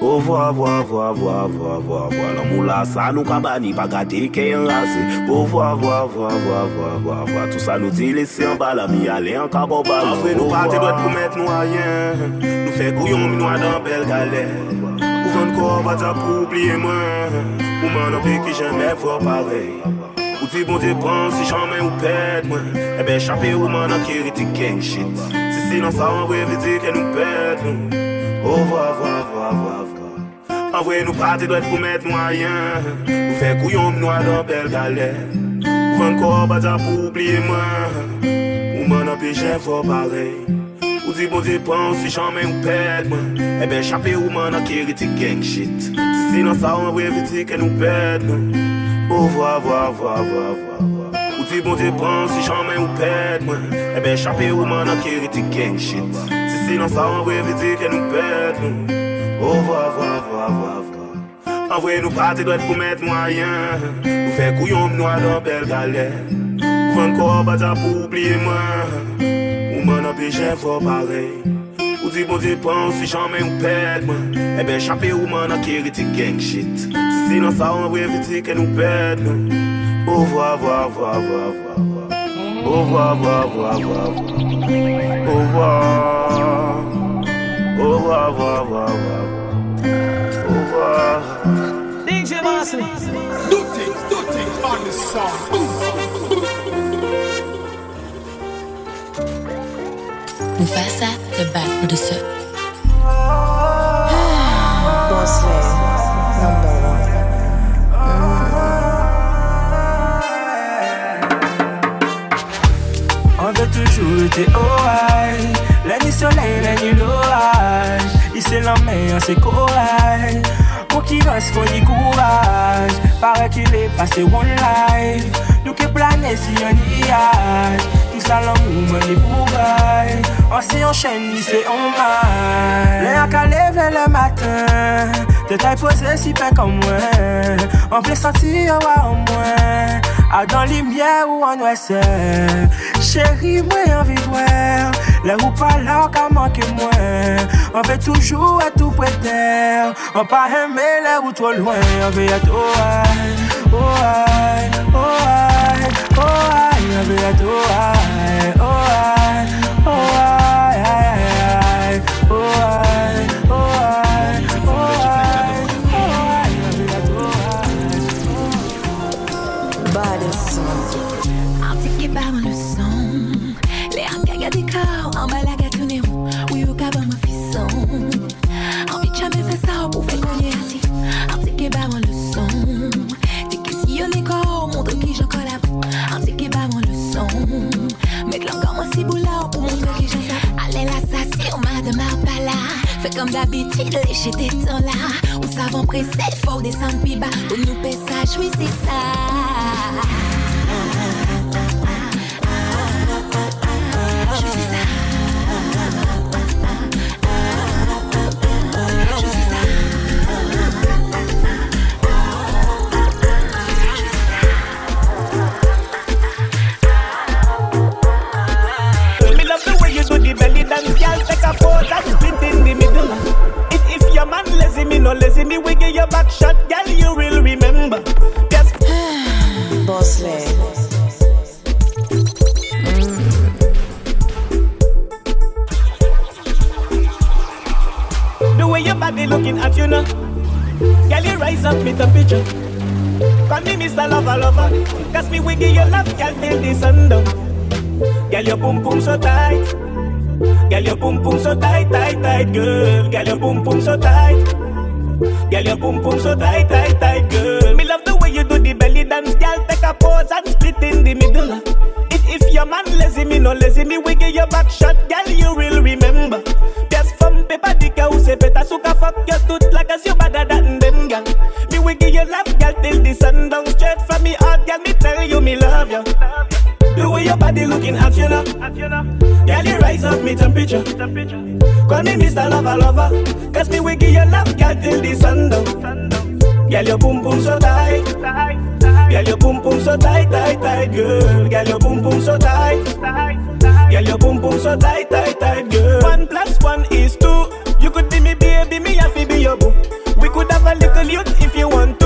O 0.00 0.14
vwa 0.24 0.48
vwa 0.56 0.78
vwa 0.88 1.10
vwa 1.18 1.36
vwa 1.52 1.74
vwa 1.84 2.00
vwa 2.14 2.30
La 2.38 2.46
mou 2.48 2.64
la 2.64 2.78
sa 2.88 3.10
nou 3.12 3.28
kabani 3.28 3.74
pa 3.76 3.84
gade 3.84 4.22
ke 4.32 4.48
yon 4.48 4.64
rase 4.70 5.28
O 5.28 5.42
vwa 5.52 5.74
vwa 5.76 6.00
vwa 6.14 6.32
vwa 6.46 6.64
vwa 6.72 6.94
vwa 7.04 7.18
vwa 7.28 7.44
Tout 7.52 7.60
sa 7.60 7.76
nou 7.76 7.92
di 7.92 8.14
lese 8.16 8.48
an 8.48 8.56
bala 8.56 8.88
mi 8.88 9.04
ale 9.12 9.36
an 9.42 9.52
kabo 9.52 9.82
balo 9.84 10.16
Afre 10.16 10.32
nou 10.40 10.48
pati 10.56 10.80
dot 10.80 11.02
pou 11.02 11.12
met 11.12 11.36
nou 11.36 11.52
ayen 11.60 12.40
Nou 12.40 12.78
fe 12.80 12.88
kouyon 12.96 13.28
mi 13.28 13.36
nou 13.36 13.52
adan 13.52 13.76
bel 13.84 14.08
galer 14.08 14.93
son 15.34 15.50
kor 15.56 15.82
bata 15.82 16.12
pou 16.14 16.42
oubliye 16.42 16.76
mwen. 16.78 17.34
Ou 17.82 17.90
man 17.94 18.14
anpe 18.18 18.38
ki 18.44 18.54
jenme 18.58 18.92
vwa 19.02 19.18
parey. 19.22 19.70
Ou 20.40 20.48
ti 20.52 20.62
bon 20.68 20.78
te 20.82 20.92
pran 21.02 21.32
si 21.34 21.46
janmen 21.50 21.82
ou 21.86 21.92
ped 22.02 22.48
mwen. 22.50 22.70
Ebe 23.02 23.18
chapi 23.26 23.54
ou 23.58 23.70
man 23.72 23.94
anke 23.96 24.20
riti 24.26 24.46
gang 24.56 24.82
shit. 24.90 25.26
Si 25.34 25.60
sinan 25.68 25.94
sa 25.94 26.10
an 26.12 26.28
vwe 26.30 26.44
viti 26.52 26.78
ke 26.82 26.94
nou 26.94 27.14
ped 27.16 27.64
nou 27.66 28.02
O 28.44 28.58
vwa 28.70 28.88
vwa 28.98 29.14
vwa 29.30 29.50
vwa 29.60 29.76
vwa. 29.90 30.10
An 30.74 30.82
vwe 30.86 31.00
nou 31.06 31.16
pati 31.18 31.48
dwet 31.50 31.66
pou 31.70 31.80
met 31.82 32.04
nou 32.06 32.18
ayen 32.26 32.90
Ou 33.06 33.38
fe 33.40 33.54
kouyon 33.62 33.96
mnou 33.96 34.12
adan 34.14 34.44
bel 34.50 34.68
galen 34.74 35.40
Ou 35.64 36.02
van 36.02 36.20
kor 36.20 36.44
bata 36.50 36.76
pou 36.82 37.08
oubliye 37.08 37.40
mwen. 37.48 38.28
Ou 38.78 38.92
man 38.92 39.10
anpe 39.16 39.34
jenme 39.34 39.58
vwa 39.66 39.82
parey. 39.88 40.63
di 41.14 41.26
bon 41.26 41.40
di 41.40 41.58
pan 41.58 41.94
si 41.94 42.10
chanmen 42.10 42.46
ou 42.46 42.60
ped 42.62 43.06
man 43.08 43.38
Ebe 43.62 43.78
eh 43.78 43.82
chape 43.82 44.16
ou 44.16 44.30
man 44.30 44.54
akiri 44.54 44.94
ti 44.94 45.06
genk 45.14 45.44
shit. 45.44 45.78
Si 45.80 45.94
sinan 46.32 46.58
sa 46.58 46.74
ou 46.74 46.88
an 46.88 46.94
brevi 46.94 47.22
ti 47.22 47.44
ken 47.44 47.62
ou 47.62 47.70
ped 47.78 48.26
man 48.26 48.50
Ou 49.10 49.22
oh, 49.22 49.28
vwa 49.30 49.60
vwa 49.62 49.92
vwa 49.94 50.14
vwa 50.26 50.46
vwa 50.58 50.76
vwa. 50.80 51.06
Ou 51.38 51.44
di 51.46 51.60
bon 51.62 51.76
di 51.78 51.90
pan 52.00 52.26
si 52.26 52.42
chanmen 52.42 52.82
ou 52.82 52.90
eh 52.90 52.98
ped 52.98 53.46
man 53.46 53.62
Ebe 53.94 54.16
chape 54.18 54.50
ou 54.50 54.66
man 54.66 54.90
akiri 54.90 55.30
ti 55.30 55.44
genk 55.54 55.78
shit. 55.78 56.14
Si 56.50 56.58
sinan 56.66 56.90
sa 56.90 57.06
ou 57.06 57.20
an 57.20 57.24
brevi 57.28 57.54
ti 57.62 57.76
ken 57.78 57.94
ou 57.94 58.10
ped 58.10 58.58
man 58.62 58.74
Ou 59.38 59.52
oh, 59.52 59.60
vwa 59.68 59.84
vwa 59.94 60.10
vwa 60.26 60.46
vwa 60.58 60.74
vwa. 60.88 61.06
An 61.70 61.78
vwe 61.78 62.00
nou 62.02 62.10
pati 62.10 62.42
dwet 62.46 62.64
pou 62.66 62.74
met 62.78 62.98
mwayen. 63.02 63.86
Ou 64.02 64.34
fe 64.34 64.50
kouyon 64.58 64.96
mnou 64.96 65.06
adan 65.12 65.38
bel 65.46 65.68
galen 65.70 66.58
Ou 66.58 66.98
ven 66.98 67.14
ko 67.20 67.30
bata 67.46 67.74
pou 67.78 68.02
oubliye 68.02 68.40
man 68.42 69.33
Kampè 70.14 70.30
jè 70.30 70.54
pare 70.62 71.42
Ou 72.04 72.10
di 72.10 72.22
bon 72.24 72.38
di 72.38 72.54
pan 72.62 72.92
si 72.94 73.04
chanmè 73.04 73.40
ou 73.42 73.56
pèd 73.58 74.04
man 74.06 74.30
Ebe 74.60 74.76
chanpè 74.78 75.10
ou 75.10 75.26
man 75.26 75.50
an 75.50 75.62
kere 75.64 75.90
ti 75.90 76.04
genk 76.14 76.38
shit 76.38 76.84
Si 76.86 77.24
sinan 77.26 77.50
sa 77.50 77.72
an 77.74 77.90
vwe 77.90 78.06
viti 78.12 78.38
ke 78.46 78.54
nou 78.54 78.70
pèd 78.78 79.24
man 79.26 79.50
Ou 80.06 80.22
vwa 80.30 80.54
vwa 80.62 80.78
vwa 80.94 81.18
vwa 81.18 81.42
vwa 81.56 81.74
Ou 82.62 82.84
vwa 82.92 83.08
vwa 83.18 83.40
vwa 83.56 83.74
vwa 83.82 84.04
vwa 84.14 84.30
Ou 85.34 85.42
vwa 85.50 85.72
Ou 87.82 87.98
vwa 88.06 88.22
vwa 88.38 88.54
vwa 88.70 88.86
vwa 88.94 89.18
Ou 90.46 90.62
vwa 90.70 90.94
DJ 92.06 92.38
Masley 92.46 92.86
Do 93.50 93.64
things, 93.74 94.00
do 94.14 94.22
things 94.30 94.62
on 94.62 94.78
the 94.84 94.92
song 94.92 96.13
Mufasa, 100.74 101.06
the 101.36 101.44
bad 101.52 101.78
producer. 101.78 102.18
Bosley, 105.08 105.60
number. 106.42 106.74
On 113.38 113.52
veut 113.52 113.68
toujours 113.68 114.24
été 114.24 114.42
high 114.42 115.52
La 115.86 115.98
nuit 115.98 116.12
soleil, 116.12 116.60
la 116.62 116.74
nuit 116.82 116.94
l'orage. 116.98 118.02
Ici 118.34 118.58
la 118.60 118.74
mer, 118.80 119.18
c'est 119.24 119.40
courage 119.40 120.42
Pour 120.88 121.04
qui 121.04 121.20
reste, 121.20 121.52
faut 121.52 121.64
du 121.72 121.84
courage. 121.84 122.92
Paraît 123.20 123.48
qu'il 123.48 123.72
est 123.74 123.90
passé 123.96 124.24
one 124.24 124.48
life. 124.48 125.26
Nous 125.64 125.72
qui 125.72 125.86
planer 125.86 126.36
si 126.36 126.52
on 126.64 127.06
y 127.06 127.10
a 127.10 128.13
Ça 128.26 128.40
l'amour, 128.40 128.92
me 128.92 129.00
dit 129.00 129.20
pour 129.20 129.44
bail 129.46 130.22
On 130.50 130.60
s'y 130.60 130.82
enchaîne, 130.82 131.36
c'est 131.42 131.64
on 131.68 131.90
mal 131.90 133.02
Les 133.02 133.30
qu'à 133.30 133.44
lever 133.44 133.90
le 133.90 134.10
matin. 134.10 135.12
Te 135.46 135.54
taille 135.54 135.76
posé 135.76 136.16
si 136.16 136.32
pas 136.32 136.50
comme 136.56 136.76
moi. 136.76 136.94
On 137.90 138.00
peut 138.00 138.14
sentir 138.14 138.78
ouais, 138.78 139.02
au 139.04 139.14
moins. 139.14 140.00
À 140.32 140.46
dans 140.46 140.64
lumière 140.64 141.28
ou 141.28 141.44
en 141.44 141.58
ouest. 141.58 141.92
Chérie, 143.00 143.62
moi 143.62 144.00
envie 144.00 144.14
de 144.14 144.20
voir 144.22 144.90
Les 145.24 145.34
ou 145.44 145.50
pas 145.50 145.78
là, 145.84 146.08
qu'à 146.12 146.28
manquer 146.30 146.66
moi 146.76 146.90
On 147.74 147.82
veut 147.86 147.98
toujours 147.98 148.60
à 148.66 148.70
tout 148.76 148.90
prêter 148.90 149.92
On 150.14 150.24
pas 150.24 150.46
aimer 150.48 151.02
les 151.04 151.18
ou 151.22 151.28
être 151.28 152.48
oh 152.50 152.72
aïe, 152.80 153.36
oh 153.72 153.76
aïe, 154.02 155.43
Oh, 156.16 156.22
I 156.22 156.78
I 156.88 157.02
you, 157.08 157.16
I 157.16 157.32
do, 157.38 157.48
I, 157.48 158.54
oh, 158.60 158.66
I. 158.66 159.23
D'habitude, 193.44 193.98
lécher 194.08 194.30
tes 194.30 194.48
temps 194.48 194.80
là. 194.80 194.92
On 195.36 195.42
savant 195.52 195.84
pressé, 195.84 196.08
faut 196.46 196.62
descendre 196.62 196.98
plus 197.02 197.16
bas. 197.16 197.26
Pour 197.48 197.58
nous 197.58 197.74
payer 197.82 197.92
ça, 197.92 198.24
c'est 198.24 198.86
ça. 198.86 199.33
Lazy, 225.12 225.44
me 225.44 225.58
we 225.58 225.74
give 225.74 225.94
you 225.94 226.06
back 226.06 226.30
shot, 226.30 226.56
girl, 226.68 226.86
you 226.88 227.14
will 227.14 227.42
remember. 227.42 228.02
Yes. 228.50 228.72
Boss 229.86 230.20
lady. 230.22 230.54
The 238.56 238.66
way 238.68 238.80
your 238.80 238.94
body 238.94 239.26
looking 239.26 239.58
at 239.58 239.76
you 239.76 239.86
now. 239.86 240.04
Girl, 240.78 241.24
you 241.24 241.36
rise 241.36 241.64
up 241.64 241.82
me 241.82 241.92
temperature. 241.92 242.42
Call 243.48 243.60
me 243.62 243.74
Mr. 243.76 244.08
Lover 244.08 244.38
Lover. 244.38 244.70
Cause 245.12 245.28
me 245.30 245.40
we 245.40 245.54
give 245.56 245.74
you 245.74 245.84
love, 245.90 246.06
girl, 246.16 246.34
till 246.40 246.60
the 246.62 246.74
sun 246.74 247.08
down. 247.08 247.24
Girl, 248.30 248.42
your 248.42 248.56
boom 248.56 248.82
boom 248.82 249.00
so 249.00 249.18
tight. 249.18 249.64
Girl, 250.70 250.82
your 250.82 250.96
boom 250.96 251.22
boom 251.22 251.38
so 251.38 251.54
tight, 251.54 251.90
tight, 251.90 252.22
tight, 252.22 252.52
girl. 252.52 253.10
Girl, 253.10 253.26
your 253.26 253.36
boom 253.36 253.62
boom 253.62 253.80
so 253.80 253.96
tight. 253.96 254.53
Girl, 255.20 255.62
your 255.62 255.76
boom 255.76 256.02
boom 256.02 256.18
so 256.18 256.34
tight, 256.34 256.68
tight, 256.68 256.98
tight, 256.98 257.30
girl. 257.30 257.74
Me 257.76 257.84
love 257.84 258.04
the 258.04 258.16
way 258.16 258.30
you 258.30 258.42
do 258.42 258.58
the 258.58 258.72
belly 258.72 259.04
dance, 259.04 259.34
girl. 259.36 259.64
Take 259.68 259.82
a 259.82 259.94
pose 259.94 260.30
and 260.30 260.48
split 260.48 260.82
in 260.82 261.04
the 261.04 261.14
middle. 261.14 261.62
If 262.10 262.26
if 262.26 262.52
your 262.52 262.66
man 262.66 262.84
lazy, 262.98 263.24
me 263.24 263.38
no 263.38 263.52
lazy, 263.52 263.84
me 263.84 263.98
we 263.98 264.16
give 264.16 264.34
you 264.34 264.46
back 264.46 264.68
shot, 264.70 264.96
girl. 265.08 265.26
You 265.32 265.54
will 265.54 265.82
remember. 265.82 266.42
Yes, 266.90 267.12
from 267.12 267.44
paper 267.44 267.74
dick, 267.78 267.98
who 267.98 268.18
say 268.18 268.34
better 268.34 268.64
suka 268.64 268.94
fuck 268.96 269.14
your 269.28 269.38
tooth 269.46 269.72
like 269.72 269.90
as 269.90 270.04
you 270.04 270.14
better 270.16 270.44
than 270.44 270.80
them, 270.80 271.08
girl. 271.08 271.24
Me 271.70 271.78
we 271.78 271.94
give 271.94 272.12
you 272.12 272.24
love, 272.24 272.58
girl, 272.58 272.74
till 272.82 273.00
the 273.00 273.14
sun 273.14 273.48
down 273.50 273.66
straight 273.66 274.02
from 274.02 274.22
me 274.24 274.34
heart, 274.40 274.66
girl. 274.66 274.78
Me 274.78 274.92
tell 274.94 275.22
you 275.24 275.40
me 275.40 275.54
love 275.54 275.90
you. 275.90 276.02
The 276.96 277.10
way 277.10 277.24
your 277.24 277.36
body 277.36 277.66
looking 277.66 277.96
at 277.96 278.16
you 278.16 278.28
now. 278.28 278.44
Girl, 278.44 279.64
you 279.64 279.78
rise 279.78 280.04
up 280.04 280.22
me 280.22 280.34
temperature. 280.34 280.82
Call 280.82 282.02
me 282.02 282.14
Mr. 282.14 282.48
Lover 282.50 282.76
Lover. 282.76 283.52
Cause 283.52 283.68
me 283.70 283.80
we 283.80 283.96
give 283.96 284.10
you 284.10 284.24
love, 284.30 284.56
girl, 284.56 284.74
till 284.74 285.00
the 285.00 285.14
sun 285.14 285.50
down. 285.50 286.38
Girl, 286.70 286.84
your 286.84 286.98
boom 286.98 287.22
boom 287.22 287.40
so 287.40 287.58
tight. 287.58 288.04
Girl, 289.10 289.22
your 289.22 289.36
boom 289.36 289.60
boom 289.62 289.80
so 289.80 289.96
tight, 289.96 290.30
tight, 290.30 290.60
tight, 290.60 290.92
girl. 290.92 291.48
Girl, 291.48 291.66
your 291.66 291.78
boom 291.78 292.02
boom 292.02 292.20
so 292.20 292.38
tight. 292.38 292.84
Girl, 293.90 294.02
your 294.02 294.18
boom 294.18 294.40
boom 294.40 294.58
so 294.58 294.76
tight, 294.76 295.10
tight, 295.10 295.38
tight, 295.40 295.70
girl. 295.70 296.00
One 296.02 296.26
plus 296.26 296.58
one 296.62 296.84
is 296.90 297.16
two. 297.16 297.50
You 297.80 297.90
could 297.90 298.08
be 298.10 298.20
me 298.20 298.34
baby, 298.34 298.78
me 298.78 298.94
have 298.94 299.14
to 299.14 299.26
be 299.26 299.40
your 299.42 299.56
boo. 299.56 299.72
We 300.20 300.28
could 300.30 300.50
have 300.50 300.66
a 300.66 300.74
little 300.74 301.04
youth 301.04 301.42
if 301.42 301.54
you 301.56 301.68
want 301.68 302.00
to. 302.00 302.03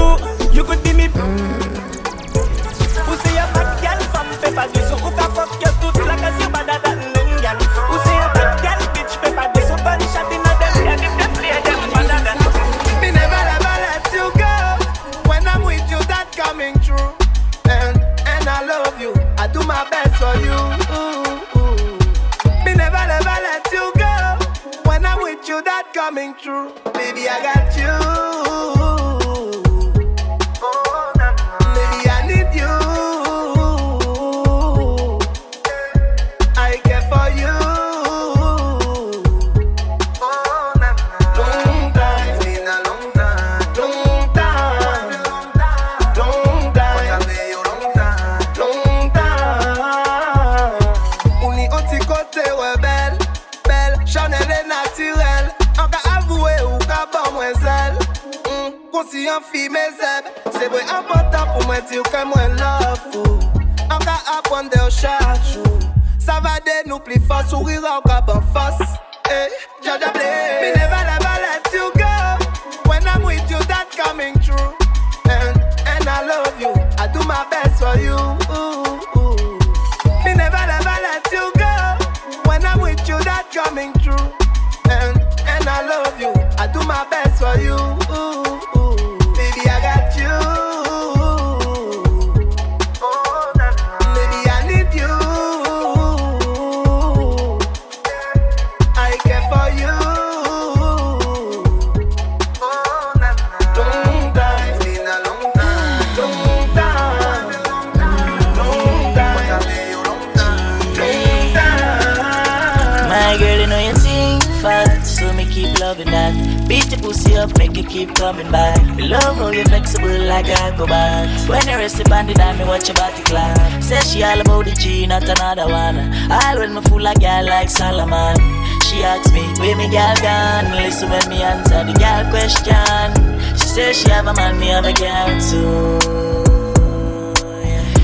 She 133.98 134.06
man, 134.06 134.60
me 134.60 134.66
have 134.68 134.84
a 134.84 134.92
girl 134.92 135.40
too. 135.40 135.98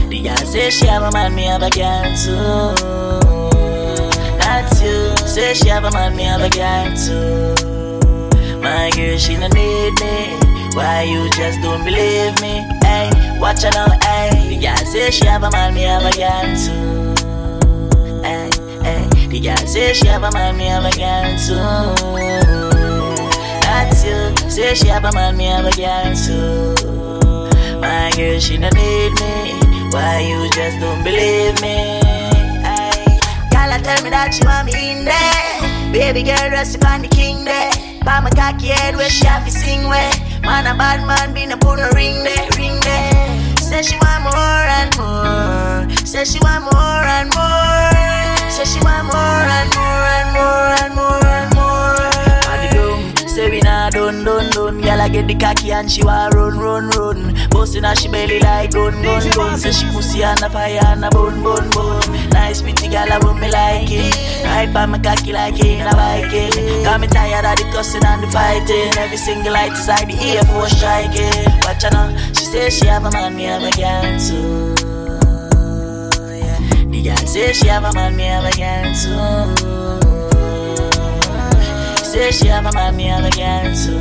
The 0.09 0.20
girl 0.24 0.37
say 0.38 0.70
she 0.70 0.87
have 0.88 1.04
a 1.04 1.11
man, 1.12 1.35
me 1.37 1.44
have 1.44 1.62
a 1.62 1.70
girl 1.70 2.02
too. 2.16 2.74
That's 4.40 4.83
you. 4.83 5.16
Say 5.24 5.54
she 5.54 5.68
have 5.68 5.85
a 5.85 5.92
man, 5.92 6.16
me 6.16 6.24
have 6.24 6.40
a 6.40 6.50
girl 6.50 6.90
too. 6.96 7.54
My 8.61 8.90
girl, 8.96 9.18
she 9.18 9.37
no 9.37 9.46
need 9.46 9.94
me. 10.00 10.37
Why 10.74 11.02
you 11.02 11.30
just 11.30 11.62
don't 11.62 11.85
believe 11.85 12.40
me? 12.42 12.66
Hey, 12.83 13.38
watch 13.38 13.62
her 13.62 13.70
now, 13.70 13.87
hey. 14.02 14.48
The 14.48 14.66
girl 14.66 14.76
say 14.76 15.12
she 15.12 15.26
have 15.26 15.44
a 15.44 15.50
man, 15.52 15.74
me 15.74 15.83
have 15.83 16.02
a 16.02 16.11
girl 16.11 16.57
too. 16.59 17.14
Hey, 18.24 18.50
hey. 18.83 19.28
The 19.28 19.38
girl 19.38 19.57
say 19.59 19.92
she 19.92 20.09
have 20.09 20.24
a 20.24 20.33
man, 20.33 20.57
me 20.57 20.64
have 20.64 20.85
a 20.85 20.90
girl 20.90 21.38
too. 21.38 22.63
That's 23.75 24.05
you. 24.07 24.49
Say 24.49 24.75
she 24.75 24.87
have 24.87 25.05
a 25.05 25.11
man, 25.13 25.37
me 25.37 25.47
have 25.47 25.67
a 25.67 25.75
girl 25.75 26.15
too. 26.15 26.79
My 27.81 28.13
girl, 28.15 28.39
she 28.39 28.57
no 28.57 28.69
need 28.71 29.13
me. 29.19 29.59
Why 29.91 30.23
you 30.23 30.49
just 30.55 30.79
don't 30.79 31.03
believe 31.03 31.59
me? 31.61 31.99
Girl, 33.51 33.73
tell 33.83 34.01
me 34.05 34.11
that 34.15 34.31
you 34.39 34.47
want 34.47 34.71
me 34.71 34.79
in 34.79 35.05
there. 35.05 35.91
Baby 35.91 36.23
girl, 36.23 36.51
rest 36.55 36.77
upon 36.77 37.03
the 37.03 37.09
king 37.09 37.45
there. 37.45 37.73
By 38.05 38.21
my 38.21 38.31
cocky 38.31 38.69
head 38.69 38.95
where 38.95 39.11
she 39.11 39.27
have 39.27 39.45
to 39.45 39.51
sing 39.51 39.89
where. 39.89 40.13
Man, 40.43 40.71
a 40.71 40.79
bad 40.79 41.03
man, 41.05 41.35
be 41.35 41.45
no 41.45 41.57
put 41.57 41.81
a 41.81 41.91
ring 41.97 42.23
there, 42.23 42.47
ring 42.57 42.79
there. 42.79 43.57
Say 43.59 43.83
she 43.83 43.99
want 43.99 44.23
more 44.23 44.65
and 44.79 44.91
more. 44.95 45.97
Say 46.07 46.25
she 46.25 46.39
want 46.39 46.63
more 46.71 47.03
and 47.19 47.27
more. 47.35 47.91
Say 48.55 48.67
she 48.71 48.79
want 48.87 49.11
more 49.11 49.43
and 49.59 49.69
more 49.75 50.05
and 50.15 50.31
more 50.31 50.71
and 50.79 50.95
more 50.95 51.27
and 51.27 51.55
more. 51.57 51.84
And 53.37 53.51
the 53.51 53.51
doom, 53.51 53.51
say 53.51 53.51
we 53.51 53.61
nah 53.61 53.90
done 53.90 54.25
done 54.25 54.51
done. 54.51 54.81
Girl, 54.81 55.01
I 55.01 55.09
get 55.09 55.27
the 55.27 55.35
cocky 55.35 55.73
and 55.73 55.90
she 55.90 56.05
want 56.05 56.35
run 56.35 56.59
run 56.59 56.90
run. 56.90 57.35
Bustin' 57.51 57.85
her 57.85 57.94
she 57.94 58.09
belly 58.09 58.38
like 58.40 58.73
gun 58.73 59.03
gun 59.03 59.31
gun. 59.31 59.59
Say 59.59 59.73
she 59.73 59.87
pussy 59.87 60.23
and 60.23 60.40
a 60.42 60.51
fire 60.51 60.81
and 60.87 61.05
a 61.05 61.11
bun 61.11 61.42
bun 61.42 61.70
bun. 61.70 62.31
Nice 62.31 62.62
pretty 62.62 62.88
girl, 62.88 63.11
I 63.11 63.18
want 63.23 63.40
me 63.40 63.51
like 63.51 63.90
it. 63.90 64.44
Ride 64.44 64.73
by 64.73 64.87
my 64.87 64.99
cocky 64.99 65.33
like 65.33 65.59
in 65.64 65.87
a 65.87 65.90
Viking. 65.90 66.85
Got 66.85 67.01
me 67.01 67.07
tired 67.09 67.44
of 67.44 67.57
the 67.57 67.64
cussing 67.73 68.05
and 68.05 68.23
the 68.23 68.29
fighting. 68.29 68.97
Every 68.99 69.16
single 69.16 69.53
light 69.53 69.73
is 69.73 69.88
like 69.88 70.09
the 70.09 70.16
Air 70.20 70.44
Force 70.44 70.77
striking. 70.77 71.51
Watch 71.62 71.83
her 71.83 71.90
now, 71.90 72.16
she 72.29 72.44
say 72.44 72.70
she 72.70 72.87
have 72.87 73.05
a 73.05 73.11
man, 73.11 73.37
me 73.37 73.44
have 73.44 73.62
a 73.62 73.70
girl 73.70 74.18
too. 74.18 74.75
Yeah. 76.31 76.59
The 76.87 77.03
girl 77.03 77.27
say 77.27 77.53
she 77.53 77.68
have 77.68 77.85
a 77.85 77.92
man, 77.92 78.16
me 78.16 78.25
have 78.25 78.44
a 78.44 78.57
girl 78.57 78.94
too. 78.94 80.04
Say 82.14 82.31
she 82.31 82.46
have 82.46 82.64
a 82.64 82.70
man, 82.70 82.94
me 82.94 83.09
have 83.11 83.24
a 83.24 83.31
girl 83.31 83.74
too. 83.74 83.98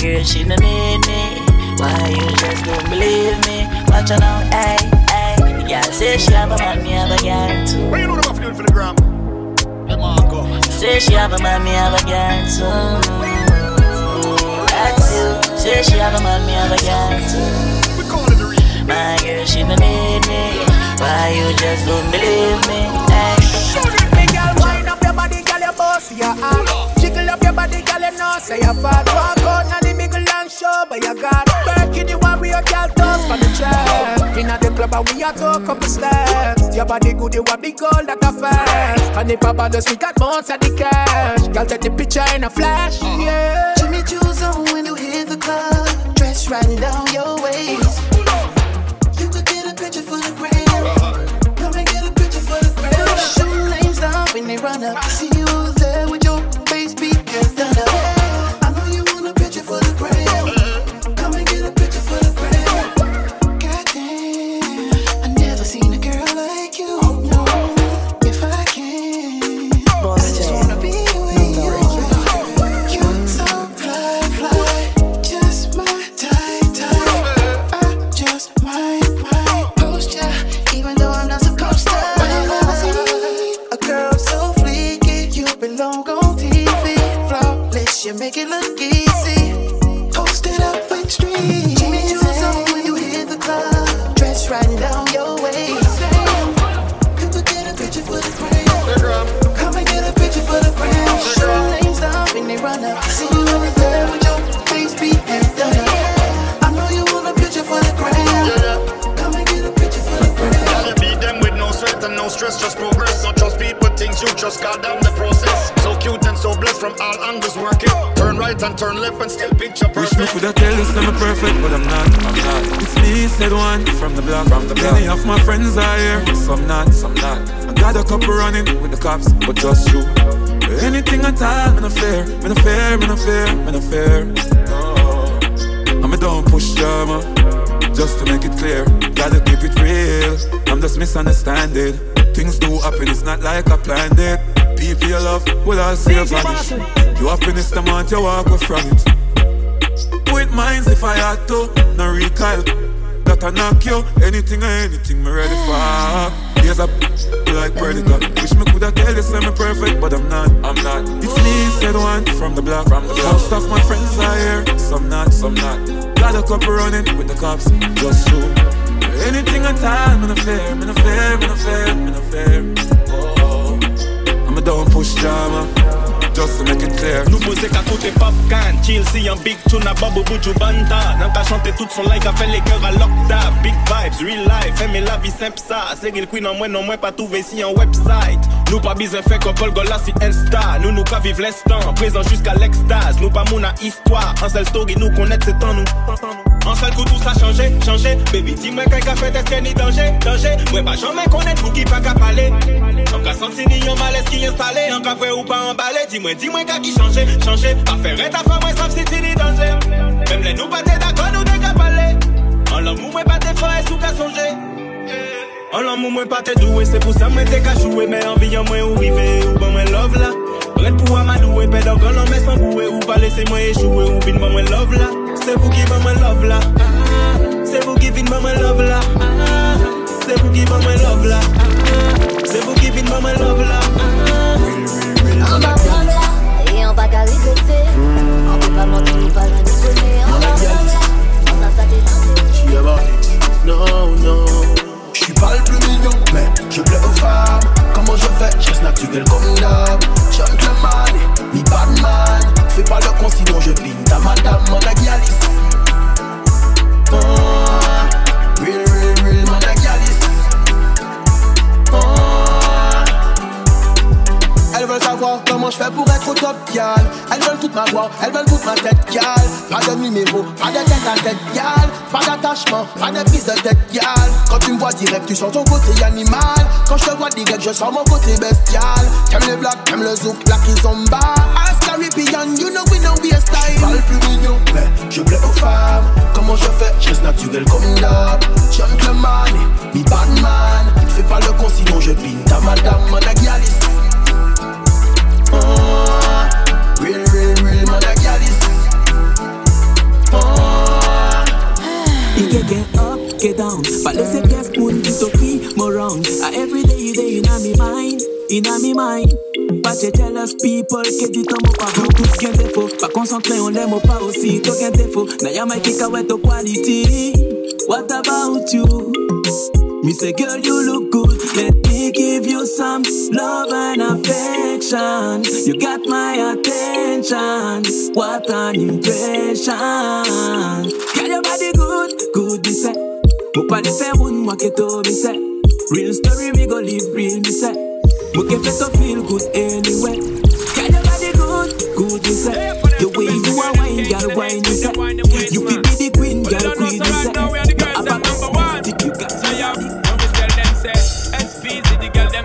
girl, 0.00 0.24
she 0.24 0.42
no 0.42 0.56
need 0.56 1.06
me. 1.06 1.36
Why 1.76 2.16
you 2.16 2.28
just 2.40 2.64
don't 2.64 2.88
believe 2.88 3.36
me? 3.44 3.68
Watch 3.92 4.08
her 4.08 4.16
now, 4.16 4.40
hey. 4.48 4.78
The 5.36 5.66
girl 5.68 5.82
say 5.92 6.16
she 6.16 6.32
have 6.32 6.50
a 6.50 6.56
man, 6.56 6.82
me 6.82 6.92
have 6.92 7.10
a 7.10 7.22
girl 7.22 7.66
too. 7.66 7.90
Where 7.90 8.00
you 8.00 8.06
know 8.06 8.16
the 8.16 8.32
feeling 8.32 8.54
for 8.54 8.62
the 8.62 8.72
gram? 8.72 8.96
The 9.86 9.98
Marco. 9.98 10.48
Say 10.62 10.98
she 10.98 11.12
have 11.12 11.34
a 11.34 11.42
man, 11.42 11.62
me 11.62 11.72
have 11.72 11.92
a 11.92 12.02
girl 12.08 12.40
too. 12.48 12.64
That's 14.72 15.12
you. 15.12 15.58
Say 15.58 15.82
she 15.82 15.98
have 15.98 16.18
a 16.18 16.22
man, 16.24 16.40
me 16.46 16.52
have 16.52 16.72
a 16.72 16.80
girl 16.80 17.20
too. 17.28 18.00
We 18.02 18.08
call 18.08 18.24
it 18.32 18.36
the 18.36 18.46
reason. 18.48 18.86
My 18.86 19.18
girl, 19.22 19.44
she 19.44 19.62
no 19.62 19.74
need 19.74 20.26
me. 20.26 20.56
Why 20.96 21.36
you 21.36 21.54
just 21.58 21.84
don't 21.84 22.10
believe 22.10 22.66
me? 22.66 23.00
Big 24.19 24.19
you 26.10 26.18
boss 26.18 26.36
your 26.36 26.44
arm. 26.44 26.66
Ah. 26.68 26.94
Jiggle 27.00 27.30
up 27.30 27.42
your 27.42 27.52
body, 27.52 27.82
girl, 27.82 28.00
you 28.00 28.18
know 28.18 28.36
say 28.38 28.56
you 28.56 28.74
fat. 28.82 29.06
Walk 29.06 29.38
out 29.38 29.66
now 29.68 29.80
the 29.80 29.94
big 29.96 30.14
and 30.14 30.50
show, 30.50 30.84
but 30.88 31.02
you 31.02 31.14
got 31.20 31.46
Birkin, 31.64 32.06
the 32.06 32.18
warrior, 32.18 32.62
girl, 32.66 32.88
toss 32.94 33.22
for 33.26 33.36
the 33.36 33.48
chest. 33.56 34.38
Inna 34.38 34.58
the 34.60 34.70
club, 34.70 34.94
and 34.94 35.08
we 35.10 35.22
a 35.22 35.32
go 35.32 35.60
couple 35.64 35.88
steps. 35.88 36.74
Your 36.74 36.86
body 36.86 37.12
good, 37.12 37.34
you 37.34 37.42
want 37.42 37.62
big 37.62 37.76
gold 37.76 38.06
like 38.06 38.22
a 38.22 38.32
fast. 38.32 39.16
And 39.16 39.30
if 39.30 39.44
I 39.44 39.52
bother, 39.52 39.80
we 39.88 39.96
got 39.96 40.18
months 40.18 40.50
at 40.50 40.60
the 40.60 40.70
cash. 40.76 41.48
Girl, 41.48 41.66
take 41.66 41.80
the 41.82 41.90
picture 41.90 42.24
in 42.34 42.44
a 42.44 42.50
flash, 42.50 43.00
yeah. 43.02 43.74
Jimmy 43.78 44.02
Choo's 44.02 44.42
on 44.42 44.64
when 44.72 44.86
you 44.86 44.94
hit 44.94 45.28
the 45.28 45.36
club. 45.36 46.14
Dress 46.16 46.50
right 46.50 46.78
down 46.80 47.06
your 47.12 47.40
waist. 47.42 48.00
You 49.20 49.28
could 49.28 49.46
get 49.46 49.66
a 49.66 49.74
picture 49.74 50.02
for 50.02 50.18
the 50.18 50.32
gram. 50.36 51.54
Come 51.56 51.74
and 51.74 51.86
get 51.86 52.08
a 52.08 52.12
picture 52.12 52.40
for 52.40 52.58
the 52.58 52.72
gram. 52.76 53.18
Shoot 53.18 53.82
names 53.82 54.00
down 54.00 54.26
when 54.28 54.46
they 54.46 54.56
run 54.56 54.82
up. 54.84 55.04
See 55.04 55.29
I'm 141.16 141.26
just 141.26 141.44
misunderstanding. 141.44 142.34
Things 142.34 142.58
do 142.58 142.78
happen, 142.78 143.08
it's 143.08 143.22
not 143.22 143.40
like 143.40 143.68
I 143.68 143.76
planned 143.78 144.18
it. 144.18 144.38
People 144.78 145.08
you 145.08 145.18
love 145.18 145.44
will 145.66 145.80
all 145.80 145.96
see 145.96 146.14
you 146.14 146.24
vanish. 146.24 146.70
You 146.70 147.28
happiness 147.28 147.70
the 147.70 147.82
month 147.82 148.12
you 148.12 148.22
walk 148.22 148.46
away 148.46 148.58
from 148.58 148.86
it. 148.86 150.32
With 150.32 150.52
minds 150.52 150.86
if 150.86 151.02
I 151.02 151.16
had 151.16 151.48
to, 151.48 151.66
no 151.96 152.12
recoil. 152.12 152.62
That 153.24 153.42
I 153.42 153.50
knock 153.50 153.84
you, 153.84 154.04
anything 154.22 154.62
or 154.62 154.66
anything, 154.66 155.24
me 155.24 155.30
ready 155.30 155.54
for. 155.66 156.62
Here's 156.62 156.78
a 156.78 156.86
like 157.54 157.74
predator. 157.74 158.18
Wish 158.40 158.54
me 158.54 158.64
coulda 158.70 158.92
tell 158.92 159.14
you 159.14 159.22
I'm 159.22 159.54
perfect, 159.54 160.00
but 160.00 160.14
I'm 160.14 160.28
not. 160.28 160.48
I'm 160.62 160.78
not. 160.84 161.02
It's 161.24 161.36
me, 161.42 161.70
said 161.80 161.96
one 161.96 162.24
from 162.38 162.54
the 162.54 162.62
block. 162.62 162.86
From 162.86 163.06
the 163.08 163.14
block. 163.14 163.32
Most 163.32 163.52
of 163.52 163.68
my 163.68 163.80
friends 163.82 164.16
are 164.18 164.36
here, 164.36 164.78
some 164.78 165.08
not, 165.08 165.32
some 165.32 165.54
not. 165.54 165.86
Got 166.16 166.36
a 166.36 166.42
couple 166.46 166.72
running 166.72 167.18
with 167.18 167.26
the 167.26 167.34
cops, 167.34 167.68
just 167.98 168.28
you. 168.30 168.69
Anything 169.26 169.64
at 169.64 169.82
all, 169.84 170.18
me 170.18 170.26
no 170.26 170.34
fear, 170.34 170.74
me 170.74 170.86
no 170.86 170.94
fear, 170.94 171.38
me 171.38 171.46
no 171.46 172.20
fear. 172.30 172.74
Oh, 173.42 173.78
I'm 174.46 174.56
a 174.56 174.60
don't 174.60 174.90
push 174.90 175.14
drama, 175.14 175.68
just 176.34 176.58
to 176.58 176.64
make 176.64 176.82
it 176.82 176.96
clear. 176.98 177.24
Nou 177.30 177.38
pose 177.40 177.68
ka 177.68 177.82
kote 177.88 178.10
popcan 178.18 178.80
Chill 178.82 179.04
si 179.12 179.20
yon 179.26 179.38
big 179.44 179.58
tune 179.68 179.86
a 179.86 179.94
bobo 179.94 180.22
boujou 180.24 180.54
banda 180.58 181.16
Nan 181.18 181.32
ka 181.32 181.44
chante 181.44 181.70
tout 181.76 181.88
son 181.90 182.02
like 182.04 182.26
a 182.26 182.32
fait 182.32 182.46
les 182.46 182.60
cœurs 182.60 182.84
à 182.84 182.92
lockdown 182.92 183.54
Big 183.62 183.74
vibes, 183.86 184.26
real 184.26 184.44
life, 184.44 184.80
aimer 184.82 185.00
la 185.00 185.16
vie 185.18 185.30
simple 185.30 185.58
ça. 185.58 185.94
C'est 186.00 186.12
qu'il 186.12 186.26
queen 186.26 186.46
en 186.46 186.54
moins 186.54 186.68
non 186.68 186.82
moins 186.82 186.96
pas 186.96 187.12
trouvé 187.12 187.42
si 187.42 187.62
en 187.62 187.72
website. 187.72 188.40
Nous 188.70 188.80
pas 188.80 188.94
besoin 188.94 189.22
fait 189.22 189.38
couple 189.42 189.70
go 189.72 189.82
là 189.82 189.98
si 190.02 190.12
insta 190.22 190.78
Nous 190.82 190.92
nous 190.92 191.04
ka 191.04 191.18
vivre 191.20 191.42
l'instant, 191.42 191.92
présent 191.94 192.22
jusqu'à 192.22 192.54
l'extase. 192.54 193.20
Nous 193.20 193.30
pas 193.30 193.44
mon 193.50 193.62
a 193.62 193.72
histoire, 193.82 194.34
en 194.42 194.48
seule 194.48 194.66
story 194.66 194.94
nous 194.96 195.10
connaître 195.14 195.46
c'est 195.46 195.64
en 195.64 195.74
nous 195.74 195.84
en 196.70 196.74
seul 196.74 196.94
coup 196.94 197.04
tout 197.04 197.18
ça 197.22 197.32
changé, 197.38 197.72
changé. 197.84 198.16
Baby 198.32 198.54
dis-moi 198.54 198.84
qu'un 198.84 199.00
café 199.00 199.26
est-ce 199.26 199.44
qu'il 199.44 199.66
y 199.66 199.70
a 199.70 199.74
danger, 199.74 200.12
danger? 200.24 200.56
Moi 200.70 200.82
pas 200.82 200.96
jamais 200.96 201.24
connaître 201.30 201.62
vous 201.62 201.72
qui 201.72 201.84
pas 201.84 202.00
qu'à 202.00 202.14
parler. 202.14 202.52
En 203.14 203.20
cas 203.20 203.34
senti 203.34 203.66
ni 203.66 203.80
yon 203.80 203.96
malaise 203.96 204.24
qui 204.30 204.44
installé. 204.44 204.92
En 204.92 205.00
cas 205.00 205.14
vrai 205.14 205.30
ou 205.30 205.44
pas 205.44 205.62
emballé 205.70 206.06
Dis-moi, 206.08 206.34
dis-moi 206.34 206.64
qu'à 206.64 206.78
qui 206.78 206.94
changer, 206.94 207.26
changer. 207.44 207.74
Pas 207.84 207.96
faire 207.96 208.30
ta 208.30 208.38
femme, 208.38 208.60
moi 208.60 208.70
sauf 208.76 208.90
si 208.90 209.04
tu 209.04 209.20
ni 209.20 209.34
danger. 209.34 209.74
Même 210.30 210.42
les 210.42 210.54
nous 210.54 210.68
pas 210.68 210.82
t'es 210.82 210.98
d'accord, 210.98 211.30
nous 211.32 211.44
qu'à 211.44 211.74
parler 211.74 212.16
En 212.72 212.80
l'amour, 212.80 213.10
moi 213.10 213.24
pas 213.24 213.38
t'es 213.38 213.54
fort 213.58 213.70
et 213.78 213.88
sous 213.88 213.96
qu'à 213.96 214.14
songer. 214.14 214.54
En 215.72 215.80
l'amour, 215.80 216.10
moi 216.10 216.26
pas 216.26 216.42
t'es 216.42 216.54
doué 216.54 216.84
C'est 216.84 217.00
pour 217.00 217.14
ça, 217.14 217.28
moi 217.28 217.42
t'es 217.44 217.60
qu'à 217.60 217.74
jouer. 217.74 218.06
Mais 218.06 218.24
en 218.24 218.64
moi 218.64 218.82
ou 218.82 218.98
river 218.98 219.44
ou 219.48 219.58
bon 219.58 219.70
moi 219.72 219.84
love 219.84 220.18
là. 220.18 220.30
Prête 220.76 220.96
pour 221.04 221.18
amadouer, 221.18 221.66
pédant 221.66 221.98
quand 221.98 222.10
l'on 222.10 222.30
met 222.30 222.40
sans 222.44 222.56
bouer 222.56 222.86
Ou 222.86 223.00
pas 223.00 223.16
laisser 223.16 223.44
moi 223.48 223.60
échouer 223.60 224.04
ou 224.04 224.20
vine 224.24 224.38
moi 224.38 224.62
love 224.62 224.94
là 224.94 225.09
C'est 225.50 225.56
vous 225.56 225.70
qui 225.70 225.82
m'en 225.86 225.98
love 226.20 226.44
là 226.44 226.60
C'est 227.64 227.84
vous 227.84 227.96
qui 227.96 228.08
vine 228.12 228.28
moi 228.40 228.54
love 228.54 228.82
là 228.82 229.00
C'est 230.24 230.40
vous 230.40 230.50
qui 230.52 230.64
m'en 230.66 230.78
love 230.78 231.26
là 231.26 231.40
C'est 232.44 232.64
vous 232.64 232.72
qui 232.74 232.88
vine 232.92 233.08
moi 233.20 233.32
love 233.32 233.60
là 233.60 233.80
On 235.52 235.58
va 235.58 235.74
comme 235.74 236.06
là 236.06 236.72
et 236.72 236.86
on 236.86 236.94
va 236.94 237.08
qu'à 237.08 237.22
rigoler. 237.22 237.82
On 238.48 238.58
peut 238.60 238.72
pas 238.74 238.86
mentir, 238.86 239.16
on 239.16 239.30
pas 239.30 239.40
déconner. 239.40 240.22
On 240.28 240.38
va 240.38 240.50
comme 240.52 240.86
là, 240.86 241.00
on 241.46 241.64
a 241.64 241.70
pas 241.74 241.84
des 241.90 243.66
Non, 243.66 244.06
non. 244.22 244.44
Je 245.12 245.18
suis 245.18 245.32
pas 245.32 245.56
le 245.56 245.64
plus 245.64 245.84
mignon, 245.88 246.12
mais 246.32 246.46
je 246.70 246.80
plais 246.80 246.98
aux 246.98 247.18
femmes. 247.18 247.58
Comment 247.92 248.14
je 248.14 248.26
fais? 248.38 248.50
Je 248.60 248.68
reste 248.68 248.82
naturel 248.84 249.24
comme 249.24 249.54
d'hab. 249.56 250.00
Gentleman, 250.30 251.12
ni 251.52 251.64
badman. 251.64 252.59
Pas 252.88 252.98
le 252.98 253.10
con, 253.20 253.60
je 253.60 253.70
bine 253.72 254.04
ta 254.04 254.18
madame, 254.18 254.64
mon 254.68 254.78
agialis. 254.78 255.30
Oh, 257.12 257.16
real, 258.60 258.84
real, 258.88 259.14
real. 259.22 259.44
Oh. 261.92 261.96
Elles 264.76 264.86
veulent 264.86 265.02
savoir 265.02 265.38
comment 265.48 265.70
je 265.70 265.76
fais 265.76 265.90
pour 265.90 266.08
être 266.08 266.28
au 266.28 266.34
top, 266.34 266.56
gal. 266.74 266.94
Elles 267.32 267.42
veulent 267.42 267.58
toute 267.60 267.74
ma 267.74 267.84
voix, 267.84 268.10
elles 268.24 268.32
veulent 268.32 268.44
toute 268.46 268.64
ma 268.64 268.74
tête, 268.74 268.98
gal. 269.12 269.24
Pas 269.70 269.80
de 269.86 269.94
numéro, 269.96 270.42
pas 270.60 270.70
de 270.70 270.84
tête 270.84 271.06
à 271.06 271.20
tête, 271.22 271.36
gal. 271.54 271.88
Pas 272.10 272.20
d'attachement, 272.20 272.86
pas 272.98 273.10
de 273.10 273.22
prise 273.28 273.44
de 273.44 273.52
tête, 273.60 273.78
gal. 273.92 274.30
Quand 274.48 274.58
tu 274.58 274.72
me 274.72 274.78
vois 274.78 274.92
direct, 274.92 275.26
tu 275.26 275.36
sens 275.36 275.52
ton 275.52 275.64
côté 275.64 276.02
animal. 276.02 276.66
Quand 276.88 276.96
je 276.96 277.04
te 277.04 277.16
vois 277.16 277.28
direct, 277.28 277.60
je 277.60 277.72
sens 277.72 277.92
mon 277.92 278.04
côté 278.04 278.36
bestial. 278.38 278.82
T'aimes 279.28 279.48
les 279.48 279.56
blagues, 279.56 279.84
t'aimes 279.84 280.02
le 280.02 280.16
zouk, 280.16 280.36
la 280.48 280.56
kizomba. 280.58 281.20
Caribbean, 281.90 282.56
you 282.56 282.70
know 282.70 282.84
we 282.92 283.00
know 283.00 283.14
we 283.20 283.32
are 283.32 283.40
style. 283.40 283.80
Pas 283.80 283.90
le 283.90 283.98
plus 284.06 284.28
mignon, 284.28 284.56
mais 284.72 284.86
je 285.10 285.22
plais 285.22 285.38
aux 285.38 285.58
femmes. 285.58 286.04
Comment 286.32 286.54
je 286.54 286.62
fais 286.78 286.94
Geste 287.00 287.24
naturel 287.24 287.64
comme 287.64 287.82
d'hab. 288.00 288.40
Gentleman, 288.70 289.50
mi 289.92 290.04
Batman. 290.04 290.86
Fais 291.08 291.24
pas 291.24 291.40
le 291.40 291.52
con 291.58 291.68
sinon 291.68 292.00
je 292.00 292.12
pine 292.12 292.38
ta 292.46 292.60
madame, 292.60 293.02
mon 293.10 293.16
agalis. 293.16 293.74
Oh, 295.52 295.56
ah, 295.56 296.48
real, 297.02 297.24
real, 297.32 297.54
real, 297.64 297.86
mon 297.86 297.98
agalis. 297.98 298.60
You 300.30 300.38
ah. 300.38 301.44
get 302.68 303.00
up, 303.00 303.18
get 303.40 303.56
down. 303.56 303.82
But 304.04 304.14
let's 304.14 304.40
get 304.48 304.66
spoon, 304.66 305.00
it's 305.00 305.24
okay, 305.24 305.60
more 305.76 305.94
wrong. 305.94 306.24
Every 306.54 306.84
day 306.84 307.00
you 307.00 307.14
day, 307.14 307.28
you 307.30 307.42
know 307.42 307.58
me 307.58 307.74
mind, 307.74 308.22
you 308.48 308.62
know 308.62 308.78
me 308.78 308.94
mind. 308.94 309.34
But 309.90 310.04
you 310.04 310.12
tell 310.12 310.38
us 310.38 310.54
people 310.54 311.02
que 311.02 311.28
dit 311.32 311.42
ton 311.42 311.56
mot 311.66 311.72
pas 311.72 311.90
bon 311.96 312.06
tout 312.06 312.38
qu'un 312.38 312.52
défaut. 312.52 312.86
Pas 313.00 313.08
concentré, 313.08 313.58
on 313.58 313.70
l'aime 313.70 313.90
pas 314.06 314.20
aussi, 314.22 314.62
tout 314.62 314.70
qu'un 314.78 314.92
défaut. 314.92 315.26
You 315.42 315.66
might 315.66 315.82
kick 315.82 316.00
away 316.00 316.24
to 316.28 316.38
quality. 316.38 317.32
What 317.88 318.08
about 318.12 318.72
you? 318.72 318.86
Me 320.04 320.12
say, 320.12 320.32
girl, 320.32 320.60
you 320.60 320.80
look 320.84 321.10
good. 321.10 321.40
Let 321.56 321.74
me 321.88 322.12
give 322.12 322.46
you 322.46 322.66
some 322.66 323.02
love 323.32 323.72
and 323.72 324.00
affection. 324.00 325.42
You 325.66 325.76
got 325.76 326.06
my 326.06 326.54
attention. 326.54 327.82
What 328.14 328.48
an 328.48 328.76
impression. 328.76 329.74
Girl, 331.16 331.26
your 331.26 331.42
body 331.42 331.72
good, 331.72 332.14
good, 332.32 332.64
me 332.64 332.72
say. 332.72 332.94
Mo 333.56 333.64
pas 333.64 333.82
de 333.82 333.90
faire 333.90 334.14
une, 334.24 334.36
moi 334.36 334.54
que 334.54 334.68
to 334.68 335.02
me 335.04 335.10
say. 335.10 335.36
Real 335.90 336.14
story, 336.14 336.52
we 336.52 336.66
go 336.68 336.78
live 336.78 337.12
real, 337.12 337.40
me 337.40 337.50
say. 337.50 337.89
Mo 338.34 338.44
que 338.44 338.56
fait 338.58 338.78
to 338.78 338.98
feel 338.98 339.22
good 339.22 339.42
anyway. 339.54 340.18
Girl, 340.74 340.88
your 340.88 341.02
body 341.02 341.32
good, 341.34 341.70
good, 341.96 342.26
say. 342.26 342.80
The 342.98 343.08
way 343.16 343.26
you 343.26 343.60
are 343.60 343.72
wine, 343.74 344.08
girl, 344.08 344.36
wine, 344.36 344.64
say. 344.64 344.92
You 345.50 345.68
feel 345.68 345.82
be 345.82 345.92
the 345.96 346.10
queen, 346.16 346.42
girl, 346.42 346.74
queen, 346.76 346.98
me 346.98 347.06
say. 347.06 347.32
No, 347.32 347.48
about 347.48 348.86
you 348.86 349.10
got 349.12 349.30
So 349.30 349.50
yeah, 349.50 349.72
now 349.72 350.16
the 350.16 350.28
girl 350.36 350.50
them 350.56 350.74
say 350.74 350.92
SPZ, 351.38 352.00
the 352.00 352.08
girl 352.12 352.30
them 352.30 352.44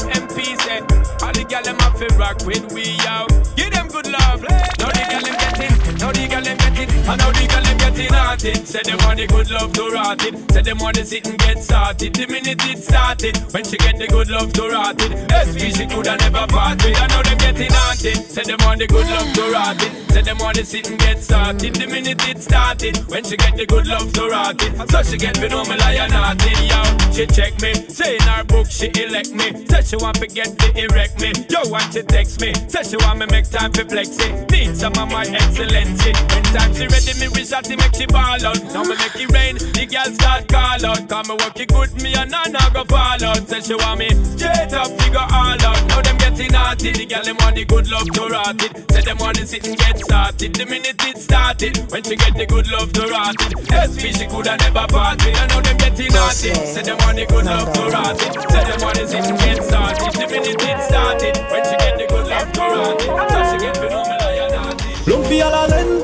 All 1.22 1.34
the 1.34 1.44
girl 1.44 1.64
them 1.64 1.78
have 1.80 1.98
to 2.00 2.08
rock 2.16 2.38
with 2.46 2.72
we 2.74 2.98
out 3.08 3.30
Give 3.56 3.72
them 3.72 3.88
good 3.88 4.08
love 4.08 4.42
Now 4.80 4.90
the 4.92 5.04
girl 5.10 5.22
them 5.22 5.36
getting, 5.40 5.98
now 5.98 6.12
the 6.12 6.28
girl 6.28 6.44
them 6.44 6.58
getting 6.58 6.90
And 7.10 7.18
now 7.18 7.32
the 7.32 7.48
girl 7.48 7.65
getting 7.96 8.14
hearted 8.14 8.68
Say 8.68 8.82
them 8.84 8.98
want 9.04 9.18
the 9.18 9.28
good 9.28 9.50
love 9.52 9.72
to 9.74 9.90
rot 9.90 10.24
it. 10.26 10.52
Say 10.52 10.62
them 10.62 10.78
want 10.80 10.96
to 10.98 11.06
sit 11.06 11.28
and 11.28 11.38
get 11.40 11.64
started. 11.64 12.14
The 12.14 12.28
minute 12.28 12.64
it 12.66 12.84
started 12.84 13.38
When 13.54 13.64
she 13.64 13.78
get 13.78 13.98
the 13.98 14.08
good 14.08 14.30
love 14.30 14.52
to 14.54 14.70
rot 14.70 15.00
it. 15.00 15.12
SP 15.32 15.72
she 15.76 15.86
coulda 15.88 16.18
never 16.18 16.48
part 16.48 16.84
with. 16.84 16.98
And 16.98 17.10
now 17.12 17.22
them 17.24 17.38
getting 17.38 17.72
hearted. 17.72 18.18
Say 18.28 18.44
them 18.44 18.60
want 18.62 18.80
the 18.80 18.88
good 18.88 19.08
love 19.08 19.32
to 19.34 19.52
rot 19.52 19.82
it. 19.82 20.12
Say 20.12 20.22
them 20.22 20.38
want 20.40 20.58
to 20.58 20.66
sit 20.66 20.90
and 20.90 21.00
get 21.00 21.24
started. 21.24 21.76
The 21.76 21.88
minute 21.88 22.28
it 22.28 22.42
started 22.42 22.98
When 23.08 23.24
she 23.24 23.38
get 23.38 23.56
the 23.56 23.66
good 23.66 23.88
love 23.88 24.12
to 24.14 24.28
rot 24.28 24.62
it. 24.62 24.74
So 24.92 25.04
she 25.04 25.18
get 25.18 25.40
me 25.40 25.48
know 25.48 25.64
me 25.64 25.78
lion 25.78 26.12
hearted 26.12 26.60
Yo, 26.68 26.82
she 27.12 27.26
check 27.28 27.60
me 27.62 27.74
Say 27.88 28.16
in 28.16 28.28
her 28.28 28.44
book 28.44 28.68
she 28.68 28.92
elect 29.00 29.32
me. 29.32 29.66
Say 29.68 29.82
she 29.84 29.96
want 29.98 30.18
to 30.18 30.28
get 30.28 30.58
the 30.58 30.70
erect 30.84 31.22
me. 31.22 31.32
Yo, 31.50 31.64
want 31.70 31.94
she 31.94 32.04
text 32.04 32.42
me? 32.42 32.54
Say 32.68 32.84
she 32.84 32.98
want 32.98 33.20
me 33.20 33.26
make 33.32 33.50
time 33.50 33.72
for 33.72 33.86
flexing. 33.86 34.48
Need 34.52 34.76
some 34.76 34.94
of 35.00 35.08
my 35.12 35.24
excellency. 35.24 36.12
When 36.34 36.44
time 36.52 36.74
she 36.74 36.88
ready 36.88 37.14
me 37.20 37.28
she 37.46 37.85
make 37.86 37.96
she 37.96 38.06
ball 38.08 38.42
out. 38.42 38.62
Now 38.74 38.84
me 38.84 38.96
make 38.98 39.16
it 39.16 39.30
rain 39.32 39.56
The 39.58 39.86
girl 39.86 40.10
start 40.14 40.48
call 40.50 40.86
out. 40.86 41.08
Cause 41.10 41.28
me 41.30 41.36
work 41.38 41.60
it 41.60 41.70
good 41.70 41.94
me 42.02 42.14
and 42.16 42.34
I 42.34 42.50
not 42.50 42.74
go 42.74 42.84
fall 42.86 43.22
out. 43.22 43.48
Say 43.48 43.62
she 43.62 43.76
want 43.76 44.00
me 44.00 44.10
straight 44.34 44.74
up 44.74 44.90
figure 44.98 45.22
all 45.22 45.62
out. 45.62 45.82
Now 45.88 46.02
them 46.02 46.18
getting 46.18 46.52
naughty 46.52 46.92
The 46.92 47.06
girl 47.06 47.24
them 47.24 47.38
want 47.40 47.56
the 47.56 47.66
good 47.66 47.88
love 47.90 48.10
to 48.10 48.24
rot 48.28 48.62
it. 48.62 48.92
Say 48.92 49.02
them 49.02 49.18
want 49.18 49.38
to 49.38 49.46
sit 49.46 49.68
and 49.68 49.78
get 49.78 50.00
started. 50.00 50.56
The 50.56 50.66
minute 50.66 51.02
it 51.06 51.18
started 51.18 51.78
When 51.92 52.04
she 52.04 52.16
get 52.16 52.34
the 52.36 52.46
good 52.46 52.68
love 52.72 52.92
to 52.94 53.04
rot 53.08 53.36
it. 53.40 53.54
SP 53.70 54.14
she 54.16 54.26
coulda 54.26 54.58
never 54.58 54.88
part 54.90 55.22
me 55.24 55.32
I 55.34 55.46
know 55.48 55.62
them 55.62 55.78
getting 55.78 56.12
naughty. 56.12 56.54
Say 56.54 56.82
them 56.82 56.98
want 57.06 57.18
the 57.18 57.26
good 57.26 57.46
love 57.46 57.70
to 57.74 57.82
rot 57.94 58.18
it. 58.18 58.34
Say 58.50 58.64
them 58.66 58.80
want 58.82 58.98
to 58.98 59.08
sit 59.08 59.26
and 59.26 59.38
get 59.40 59.62
started. 59.64 60.12
The 60.16 60.26
minute 60.28 60.58
it 60.58 60.80
started 60.82 61.36
When 61.52 61.62
she 61.66 61.76
get 61.78 61.94
the 62.02 62.06
good 62.10 62.28
love 62.28 62.50
to 62.52 62.62
rot 62.62 63.02
it. 63.02 63.10
So 63.30 63.40
she 63.52 63.58
get 63.62 63.76
me 63.82 63.88
know 63.90 64.04
me 64.04 64.16
lion 64.18 64.50
naughty. 64.52 64.86
Longue 65.08 65.26
vie 65.30 65.42
à 65.42 65.50
la 65.50 65.68
reine, 65.68 66.02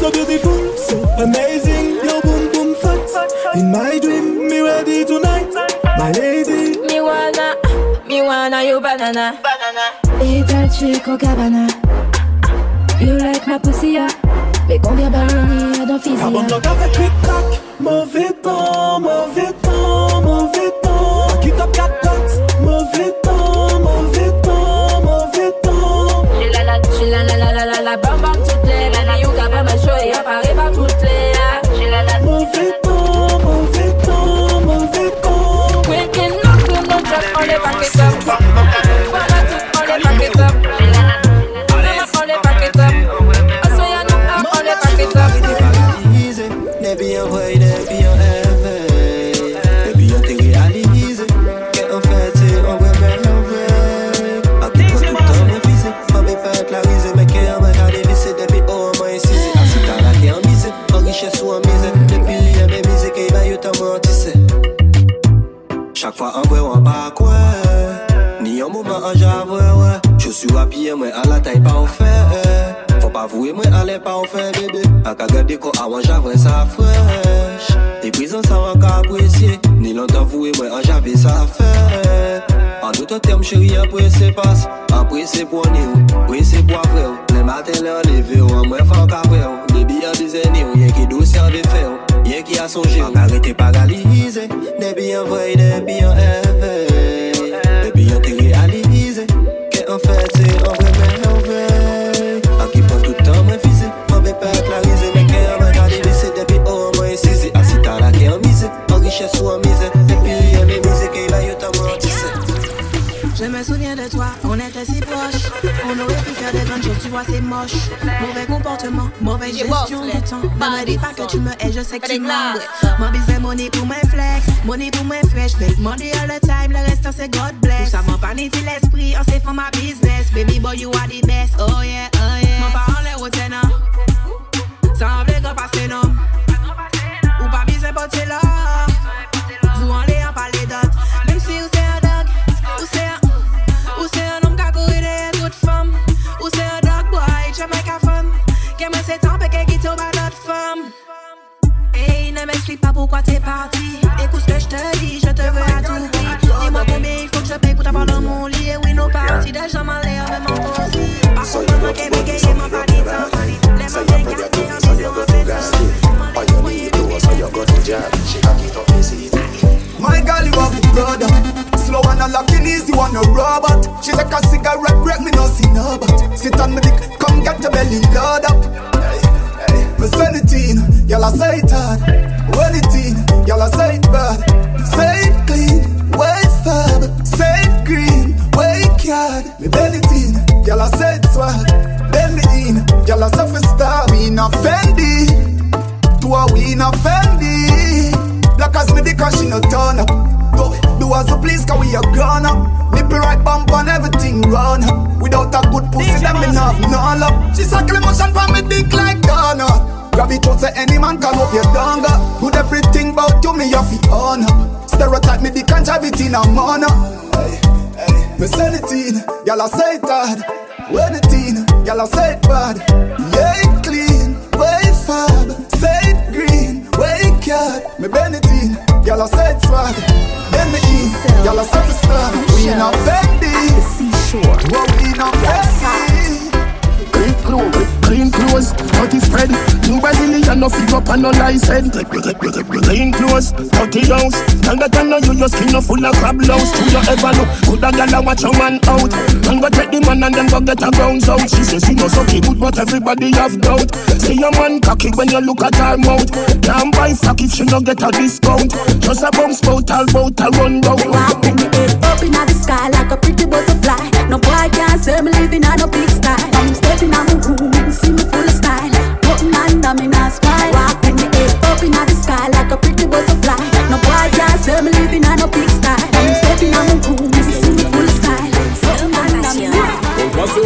so 0.00 0.10
beautiful, 0.10 0.76
so 0.76 0.96
amazing. 1.24 1.96
Your 2.04 2.20
boom 2.22 2.52
boom 2.52 2.74
fat. 2.76 3.00
In 3.54 3.70
my 3.70 3.98
dream, 3.98 4.48
me 4.48 4.60
ready 4.60 5.04
tonight, 5.04 5.48
my 5.98 6.10
lady. 6.12 6.78
Me 6.88 7.00
wanna, 7.00 7.56
me 8.08 8.22
wanna 8.22 8.62
you 8.64 8.80
banana. 8.80 9.34
Banana. 9.46 9.86
Et 10.22 10.42
Dolce 10.44 10.98
Gabbana. 11.04 11.66
You 13.00 13.16
like 13.18 13.46
my 13.46 13.58
pussy, 13.58 13.92
yeah. 13.92 14.08
Mais 14.68 14.78
combien 14.78 15.10
ballonné 15.10 15.86
dans 15.86 15.94
Ah 15.94 15.98
physique? 15.98 16.32
bon, 16.32 16.42
donc 16.42 16.66
avec 16.66 16.92
clic 16.92 17.10
clac. 17.22 17.60
Mauvais 17.80 18.32
temps, 18.42 19.00
mauvais 19.00 19.52
temps, 19.62 20.20
mauvais 20.22 20.70
temps. 20.82 21.40
Qui 21.42 21.50
top 21.52 21.72
4 21.72 21.94
dots. 22.02 22.60
Mauvais 22.62 23.12
temps, 23.22 23.80
mauvais 23.80 24.32
temps, 24.42 25.00
mauvais 25.02 25.52
temps. 25.62 26.24
J'ai 26.40 26.50
la 26.50 26.64
la, 26.64 26.74
j'ai 26.98 27.06
la 27.10 27.22
la 27.24 27.36
la 27.36 27.52
la 27.52 27.64
la 27.64 27.80
la 27.82 27.96
bam 27.96 28.20
bam 28.20 28.36
free. 32.52 32.89
ko 75.60 75.70
awan 75.80 76.02
javre 76.02 76.36
sa 76.40 76.64
frech 76.64 77.68
E 78.02 78.10
prizon 78.10 78.42
sa 78.48 78.56
wan 78.56 78.80
ka 78.80 79.04
apresye. 79.04 79.60
Ni 79.76 79.92
lontan 79.92 80.24
vou 80.24 80.48
e 80.48 80.52
mwen 80.56 80.72
an 80.72 80.82
jave 80.82 81.12
sa 81.20 81.44
fet 81.46 82.48
An 82.82 82.92
doutan 82.96 83.20
tem 83.20 83.42
cheri 83.42 83.76
aprese 83.76 84.32
pas 84.32 84.64
Aprese 84.96 85.44
pou 85.44 85.62
ane 85.68 85.84
ou, 85.86 86.22
aprese 86.22 86.62
pou 86.66 86.76
avre 86.76 87.04
ou. 87.06 87.16
Le 87.34 87.44
maten 87.44 87.82
le 87.84 87.92
anleve 88.00 88.40
ou, 88.40 88.50
an 88.56 88.66
mwen 88.68 88.84
fan 88.88 89.06
kavre 89.10 89.40
ou. 89.46 89.60
Debi 89.74 90.00
an 90.08 90.16
dizene 90.18 90.64
ou, 90.66 90.76
yen 90.80 90.92
ki 90.96 91.06
dosyan 91.12 91.52
de 91.54 91.62
fe 91.70 91.84
ou. 91.86 92.20
Yen 92.28 92.44
ki 92.46 92.58
a 92.58 92.68
sonje 92.68 93.00
ou, 93.00 93.08
an 93.08 93.16
karete 93.16 93.54
paralize 93.54 94.48
Debi 94.80 95.12
an 95.18 95.28
vre, 95.30 95.54
debi 95.60 96.00
an 96.06 96.18
eve. 96.26 96.79
C'est 117.26 117.40
moche. 117.40 117.72
Mauvais 118.20 118.46
comportement, 118.46 119.10
mauvaise 119.20 119.56
gestion 119.56 120.04
du 120.04 120.22
temps. 120.22 120.40
Ne 120.42 120.80
me 120.80 120.84
dis 120.84 120.98
pas 120.98 121.12
que 121.16 121.26
tu 121.30 121.38
me 121.38 121.50
hais, 121.60 121.72
je 121.72 121.82
sais 121.82 121.98
que 121.98 122.06
tu 122.06 122.20
m'en 122.20 122.54
Mon 122.98 123.10
business, 123.10 123.40
money 123.40 123.70
pour 123.70 123.86
mes 123.86 123.94
flex, 124.08 124.46
money 124.64 124.90
pour 124.90 125.04
mes 125.04 125.20
fresh. 125.30 125.56
Make 125.58 125.78
money 125.78 126.12
all 126.12 126.28
the 126.28 126.40
time, 126.40 126.72
le 126.72 126.78
reste 126.78 127.08
c'est 127.16 127.28
God 127.28 127.54
bless. 127.60 127.90
Tout 127.90 127.96
ça 127.96 128.02
m'a 128.02 128.18
pas 128.18 128.34
ni 128.34 128.48
l'esprit, 128.48 129.14
on 129.18 129.24
sait 129.30 129.40
for 129.40 129.52
my 129.52 129.70
business. 129.72 130.30
Baby 130.32 130.58
boy, 130.58 130.76
you 130.76 130.90
are 130.90 131.08
the 131.08 131.20
best, 131.26 131.54
oh 131.58 131.82
yeah, 131.82 132.08
oh 132.14 132.36
yeah. 132.42 132.60
Mon 132.60 132.70
parent 132.70 133.00
les 133.04 133.14
routes, 133.14 133.50
non. 133.50 133.68
Semble 134.98 135.32
que 135.32 135.54
passer 135.54 135.88
non. 135.88 136.02
Ou 137.40 137.50
pas 137.50 137.64
besoin 137.66 137.92
pour 137.92 138.06
là. 138.26 138.40
Parti 153.50 154.00
Écoute 154.22 154.42
ce 154.46 154.52
que 154.52 154.60
je 154.60 154.66
te 154.66 154.98
dis, 154.98 155.20
je 155.20 155.30
te 155.30 155.42
veux 155.42 155.62
à 155.62 155.82
tout 155.82 156.08
prix 156.12 156.26
Dis-moi 156.42 156.82
combien 156.86 157.10
il 157.22 157.28
faut 157.32 157.40
que 157.40 157.48
je 157.48 157.58
paye 157.58 157.74
pour 157.74 157.84
t'avoir 157.84 158.06
dans 158.06 158.20
mon 158.20 158.46
lit 158.46 158.68
Et 158.68 158.76
oui, 158.84 158.94
nos 158.94 159.08
parties 159.08 159.52
de 159.52 159.58
gens 159.58 159.80
en 159.80 160.00
l'air, 160.04 160.24
même 160.30 160.46
en 160.48 160.54
aussi 160.54 161.20
Par 161.34 161.44
contre, 161.50 161.78
moi 161.80 161.92
qui 161.92 162.02
ai 162.02 162.10
bégayé, 162.10 162.54
m'a 162.54 162.68
pas 162.68 162.86
dit 162.86 163.02
tant 163.02 163.26
Les 163.78 163.88
mains 163.92 164.04
bien 164.06 164.22
gardées, 164.22 164.68
en 164.72 164.78
disant 164.94 165.14
My 169.98 170.22
girl, 170.22 170.46
you 170.46 170.52
have 170.58 170.72
the 170.74 170.80
product. 170.94 171.78
Slow 171.78 172.00
and 172.08 172.22
a 172.22 172.28
locking 172.28 172.64
easy, 172.64 172.92
want 172.92 173.16
a 173.16 173.20
robot. 173.30 174.02
She 174.02 174.12
take 174.12 174.32
a 174.32 174.46
cigarette 174.46 175.02
break, 175.02 175.20
me 175.20 175.30
no 175.32 175.46
see 175.46 175.66
no 175.72 175.98
but. 175.98 176.38
Sit 176.38 176.58
on 176.60 176.74
me 176.74 176.80
dick, 176.80 176.94
come 177.18 177.42
get 177.42 177.60
your 177.60 177.70
belly 177.70 178.00
load 178.14 178.44
up. 178.46 178.64
Hey, 178.94 179.20
hey. 179.66 179.84
Me 179.98 180.06
sell 180.06 180.40
it 181.10 181.16
in, 181.16 181.18
girl 181.18 181.24
I 181.24 181.30
say 181.36 181.58
it 181.58 181.70
hard. 181.70 182.00
Well 182.56 182.74
it 182.74 182.94
in, 182.94 183.46
Y'all 183.46 183.62
I 183.62 183.70
say 183.70 183.96
it 183.96 184.02
bad, 184.12 184.38
say 184.94 185.26
it 185.26 185.46
clean, 185.46 186.10
way 186.18 186.42
fab, 186.64 187.26
say 187.26 187.62
it 187.66 187.84
green, 187.84 188.36
way 188.54 188.84
card. 188.98 189.44
Me 189.60 189.68
Benetton, 189.68 190.66
y'all 190.66 190.80
I 190.80 190.88
say 190.90 191.16
it 191.16 191.26
swag, 191.32 191.66
bend 192.12 192.36
me 192.36 192.42
in. 192.68 192.76
Y'all 193.06 193.24
I 193.24 193.30
say 193.30 193.60
star, 193.74 194.06
we 194.10 194.30
not 194.30 194.52
Fendi, 194.52 195.26
to 196.20 196.26
a 196.28 196.46
we 196.52 196.74
not 196.74 196.94
Fendi. 196.94 198.12
Black 198.56 198.76
as 198.76 198.92
me 198.94 199.00
the 199.00 199.14
cause 199.14 199.38
she 199.40 199.48
no 199.48 199.60
turn 199.60 199.98
up. 199.98 200.08
Do, 200.54 200.74
do 201.00 201.14
as 201.14 201.28
you 201.28 201.38
please, 201.38 201.64
cause 201.64 201.80
we 201.80 201.94
are 201.96 202.06
grown 202.12 202.46
up. 202.46 202.92
Nipple 202.92 203.18
right 203.18 203.42
bump 203.42 203.72
on 203.72 203.88
everything 203.88 204.42
run 204.42 204.84
up. 204.84 205.20
Without 205.20 205.54
a 205.54 205.68
good 205.70 205.90
pussy, 205.92 206.20
them 206.20 206.40
me 206.40 206.52
not 206.52 206.78
no 206.82 206.98
love. 207.18 207.56
She 207.56 207.62
suckle 207.62 207.96
emotion 207.96 208.32
for 208.34 208.46
me 208.52 208.62
dick 208.68 208.92
like 208.92 209.22
Ghana. 209.22 209.99
Grab 210.20 210.32
it 210.32 210.46
out, 210.48 210.60
say 210.60 210.70
any 210.76 210.98
man 210.98 211.18
can 211.18 211.34
up 211.34 211.50
your 211.54 211.62
donga. 211.72 212.12
Put 212.40 212.54
everything 212.54 213.12
about 213.14 213.42
you, 213.42 213.56
me 213.56 213.72
off 213.72 213.90
it 213.90 214.06
on 214.10 214.42
up. 214.44 214.86
Stereotype 214.86 215.40
me 215.40 215.48
the 215.48 215.62
contribute 215.64 216.20
in 216.20 216.34
a 216.34 216.44
manner. 216.52 216.92
Hey, 217.32 217.56
hey. 217.96 218.38
Me 218.38 218.46
send 218.46 218.74
it 218.76 218.92
in, 218.92 219.24
y'all 219.46 219.66
say 219.66 219.96
it 219.96 220.02
hard. 220.04 220.44
When 220.92 221.14
it 221.14 221.24
in, 221.32 221.64
y'all 221.86 222.06
say 222.06 222.34
it 222.34 222.42
bad. 222.42 223.29
And 241.10 241.22
no 241.22 241.30
lice 241.30 241.66
head. 241.66 241.90
Clean 241.90 243.12
clothes, 243.12 243.52
dirty 243.52 244.06
house. 244.06 244.38
Tell 244.62 244.76
that 244.78 244.94
I 244.94 245.02
know 245.02 245.18
you, 245.18 245.34
your 245.34 245.48
skin 245.48 245.72
no 245.72 245.80
full 245.80 246.04
of 246.04 246.14
crab 246.16 246.40
louse. 246.42 246.70
Do 246.78 246.84
you 246.86 247.02
ever 247.02 247.32
look 247.34 247.50
good 247.66 247.84
a 247.84 247.90
gal 247.90 248.22
watch 248.22 248.44
a 248.44 248.50
man 248.54 248.78
out? 248.86 249.10
Man 249.46 249.58
go 249.60 249.68
take 249.68 249.90
the 249.90 250.00
man 250.06 250.22
and 250.22 250.34
then 250.34 250.46
go 250.46 250.60
get 250.60 250.82
a 250.82 250.90
bounce 250.90 251.28
out. 251.28 251.42
She 251.50 251.62
say 251.64 251.78
she 251.82 251.94
no 251.94 252.06
sucky 252.06 252.38
good, 252.42 252.60
but 252.60 252.78
everybody 252.78 253.32
have 253.34 253.60
doubt. 253.60 253.90
Say 254.22 254.34
your 254.34 254.52
man 254.52 254.80
cocky 254.80 255.10
when 255.14 255.28
you 255.28 255.40
look 255.40 255.62
at 255.62 255.74
her 255.74 255.96
mouth. 255.98 256.30
Can't 256.62 256.94
buy 256.94 257.14
fuck 257.14 257.40
if 257.40 257.50
she 257.50 257.64
no 257.64 257.80
get 257.80 258.02
a 258.02 258.10
discount. 258.12 258.70
Just 259.02 259.24
a 259.24 259.30
bounce 259.32 259.60
bout, 259.60 259.90
all 259.90 260.06
bout 260.12 260.38
a 260.40 260.48
run 260.58 260.80
down. 260.80 260.98
The 261.00 261.68
head 261.74 261.96
up 262.04 262.22
in 262.22 262.32
the 262.32 262.54
sky 262.54 262.88
like 262.90 263.10
a 263.10 263.16
pretty 263.16 263.46
butterfly. 263.46 264.28
No 264.28 264.38
boy 264.38 264.68
can't 264.70 265.00
say 265.00 265.20
me 265.22 265.32
living 265.32 265.64
on 265.64 265.80
a 265.80 265.88
big 265.88 266.09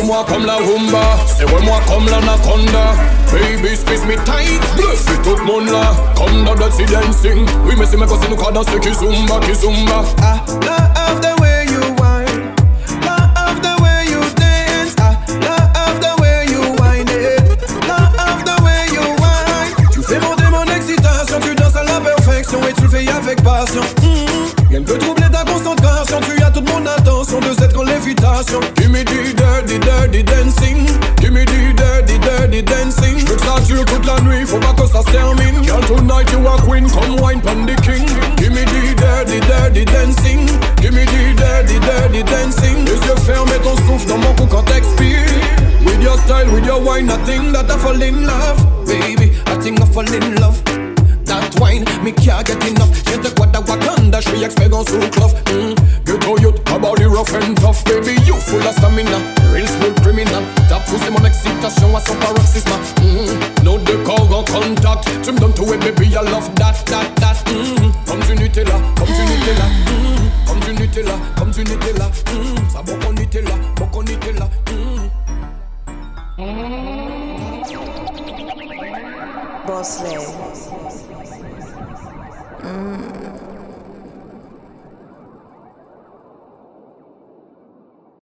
Passe-moi 0.05 0.27
comme 0.29 0.45
la 0.45 0.57
rumba, 0.57 1.17
serre-moi 1.27 1.81
comme 1.87 2.05
l'anaconda 2.07 2.93
Baby, 3.33 3.75
squeeze 3.75 4.05
me 4.05 4.17
tight, 4.17 4.63
fais 4.97 5.23
tout 5.23 5.35
le 5.35 5.45
monde 5.45 5.71
là 5.71 5.95
Comme 6.15 6.45
dans 6.45 6.55
Dirty 6.55 6.85
Dancing 6.85 7.47
Oui, 7.65 7.75
mais 7.79 7.87
c'est 7.87 7.97
même 7.97 8.07
quand 8.07 8.19
c'est 8.21 8.29
nous 8.29 8.37
danser 8.37 8.79
qui 8.81 8.93
zumba, 8.93 9.41
qui 9.41 9.55
zumba 9.55 10.05
I 10.19 10.23
ah, 10.23 10.41
love 10.61 11.21
the 11.21 11.41
way 11.41 11.44
nuit, 34.95 35.03
faut 35.03 35.03
pas 35.03 35.03
que 35.03 35.03
ça 35.03 35.03
se 35.03 35.11
termine 35.11 35.65
Girl, 35.65 35.81
tonight 35.83 36.31
you 36.33 36.47
are 36.47 36.61
queen, 36.63 36.89
come 36.89 37.17
wine 37.21 37.41
pon 37.41 37.67
the 37.67 37.75
king. 37.83 38.07
Give 38.37 38.53
me 38.53 38.65
the 38.65 38.95
dirty, 38.97 39.41
dirty 39.41 39.85
dancing. 39.85 40.47
Give 40.77 40.93
me 40.93 41.05
the 41.05 41.35
dirty, 41.37 41.79
dirty 41.81 42.23
dancing. 42.23 42.85
Les 42.85 43.07
yeux 43.07 43.17
fermés, 43.25 43.59
ton 43.63 43.77
souffle 43.87 44.09
dans 44.09 44.19
mon 44.19 44.35
cou 44.35 44.47
quand 44.47 44.63
t'expires 44.63 45.27
With 45.85 46.03
your 46.03 46.19
style, 46.19 46.51
with 46.53 46.65
your 46.67 46.81
wine, 46.81 47.11
I 47.11 47.17
think 47.25 47.53
that 47.53 47.71
I 47.71 47.79
fall 47.79 48.01
in 48.01 48.27
love. 48.27 48.87
Baby, 48.87 49.33
I 49.47 49.57
think 49.61 49.81
I 49.81 49.87
fall 49.87 50.07
in 50.07 50.37
love. 50.37 50.63
That 51.25 51.59
wine, 51.59 51.85
me 52.03 52.13
can't 52.13 52.47
get 52.47 52.63
enough. 52.69 52.91
Je 53.07 53.19
te 53.19 53.29
crois 53.35 53.49
Wakanda, 53.67 54.21
je 54.21 54.29
suis 54.29 54.45
expert 54.45 54.71
sous 54.87 54.99
cloth 55.11 55.35
mm. 55.51 55.75
Get 56.15 56.23
how 56.23 56.37
you 56.37 56.51
a 56.51 56.79
body 56.79 57.07
rough 57.07 57.35
and 57.35 57.57
tough 57.57 57.85
Baby, 57.85 58.13
you 58.23 58.39
full 58.39 58.63
of 58.63 58.75
stamina 58.77 59.19
Real 59.51 59.67
smooth 59.67 60.01
criminal 60.01 60.45
Ta 60.69 60.79
poussé 60.79 61.11
mon 61.11 61.25
excitation 61.25 61.97
à 61.97 62.01
son 62.01 62.15
paroxysme 62.15 62.71
mm. 63.03 63.65
No 63.65 63.79
de 63.79 63.97
corps 64.05 64.31
en 64.31 64.45
contact 64.45 65.11
Tu 65.25 65.33
me 65.33 65.39
donnes 65.41 65.55
tout 65.55 65.75
et 65.75 65.79
baby, 65.79 66.15
I 66.15 66.23
love 66.31 66.55
that, 66.55 66.75
that, 66.87 67.11
that 67.17 67.43
mm. 67.51 67.93
Comme 68.07 68.21
du 68.21 68.37
Nutella, 68.37 68.75
comme 68.97 69.09
du 69.09 69.23
Nutella 69.25 69.67
mm. 69.67 70.47
Comme 70.47 70.61
du 70.61 70.81
Nutella, 70.81 71.15
comme 71.37 71.51
du 71.51 71.61
Nutella 71.65 72.07
mm. 72.07 72.71
Ça 72.71 72.83
bon 72.83 72.97
qu'on 73.05 73.13
Nutella, 73.13 73.55
bon 73.75 73.87
qu'on 73.87 74.03
Nutella 74.05 74.49
Boss 79.67 80.01
Lady. 80.05 80.27
Mm. 82.63 83.54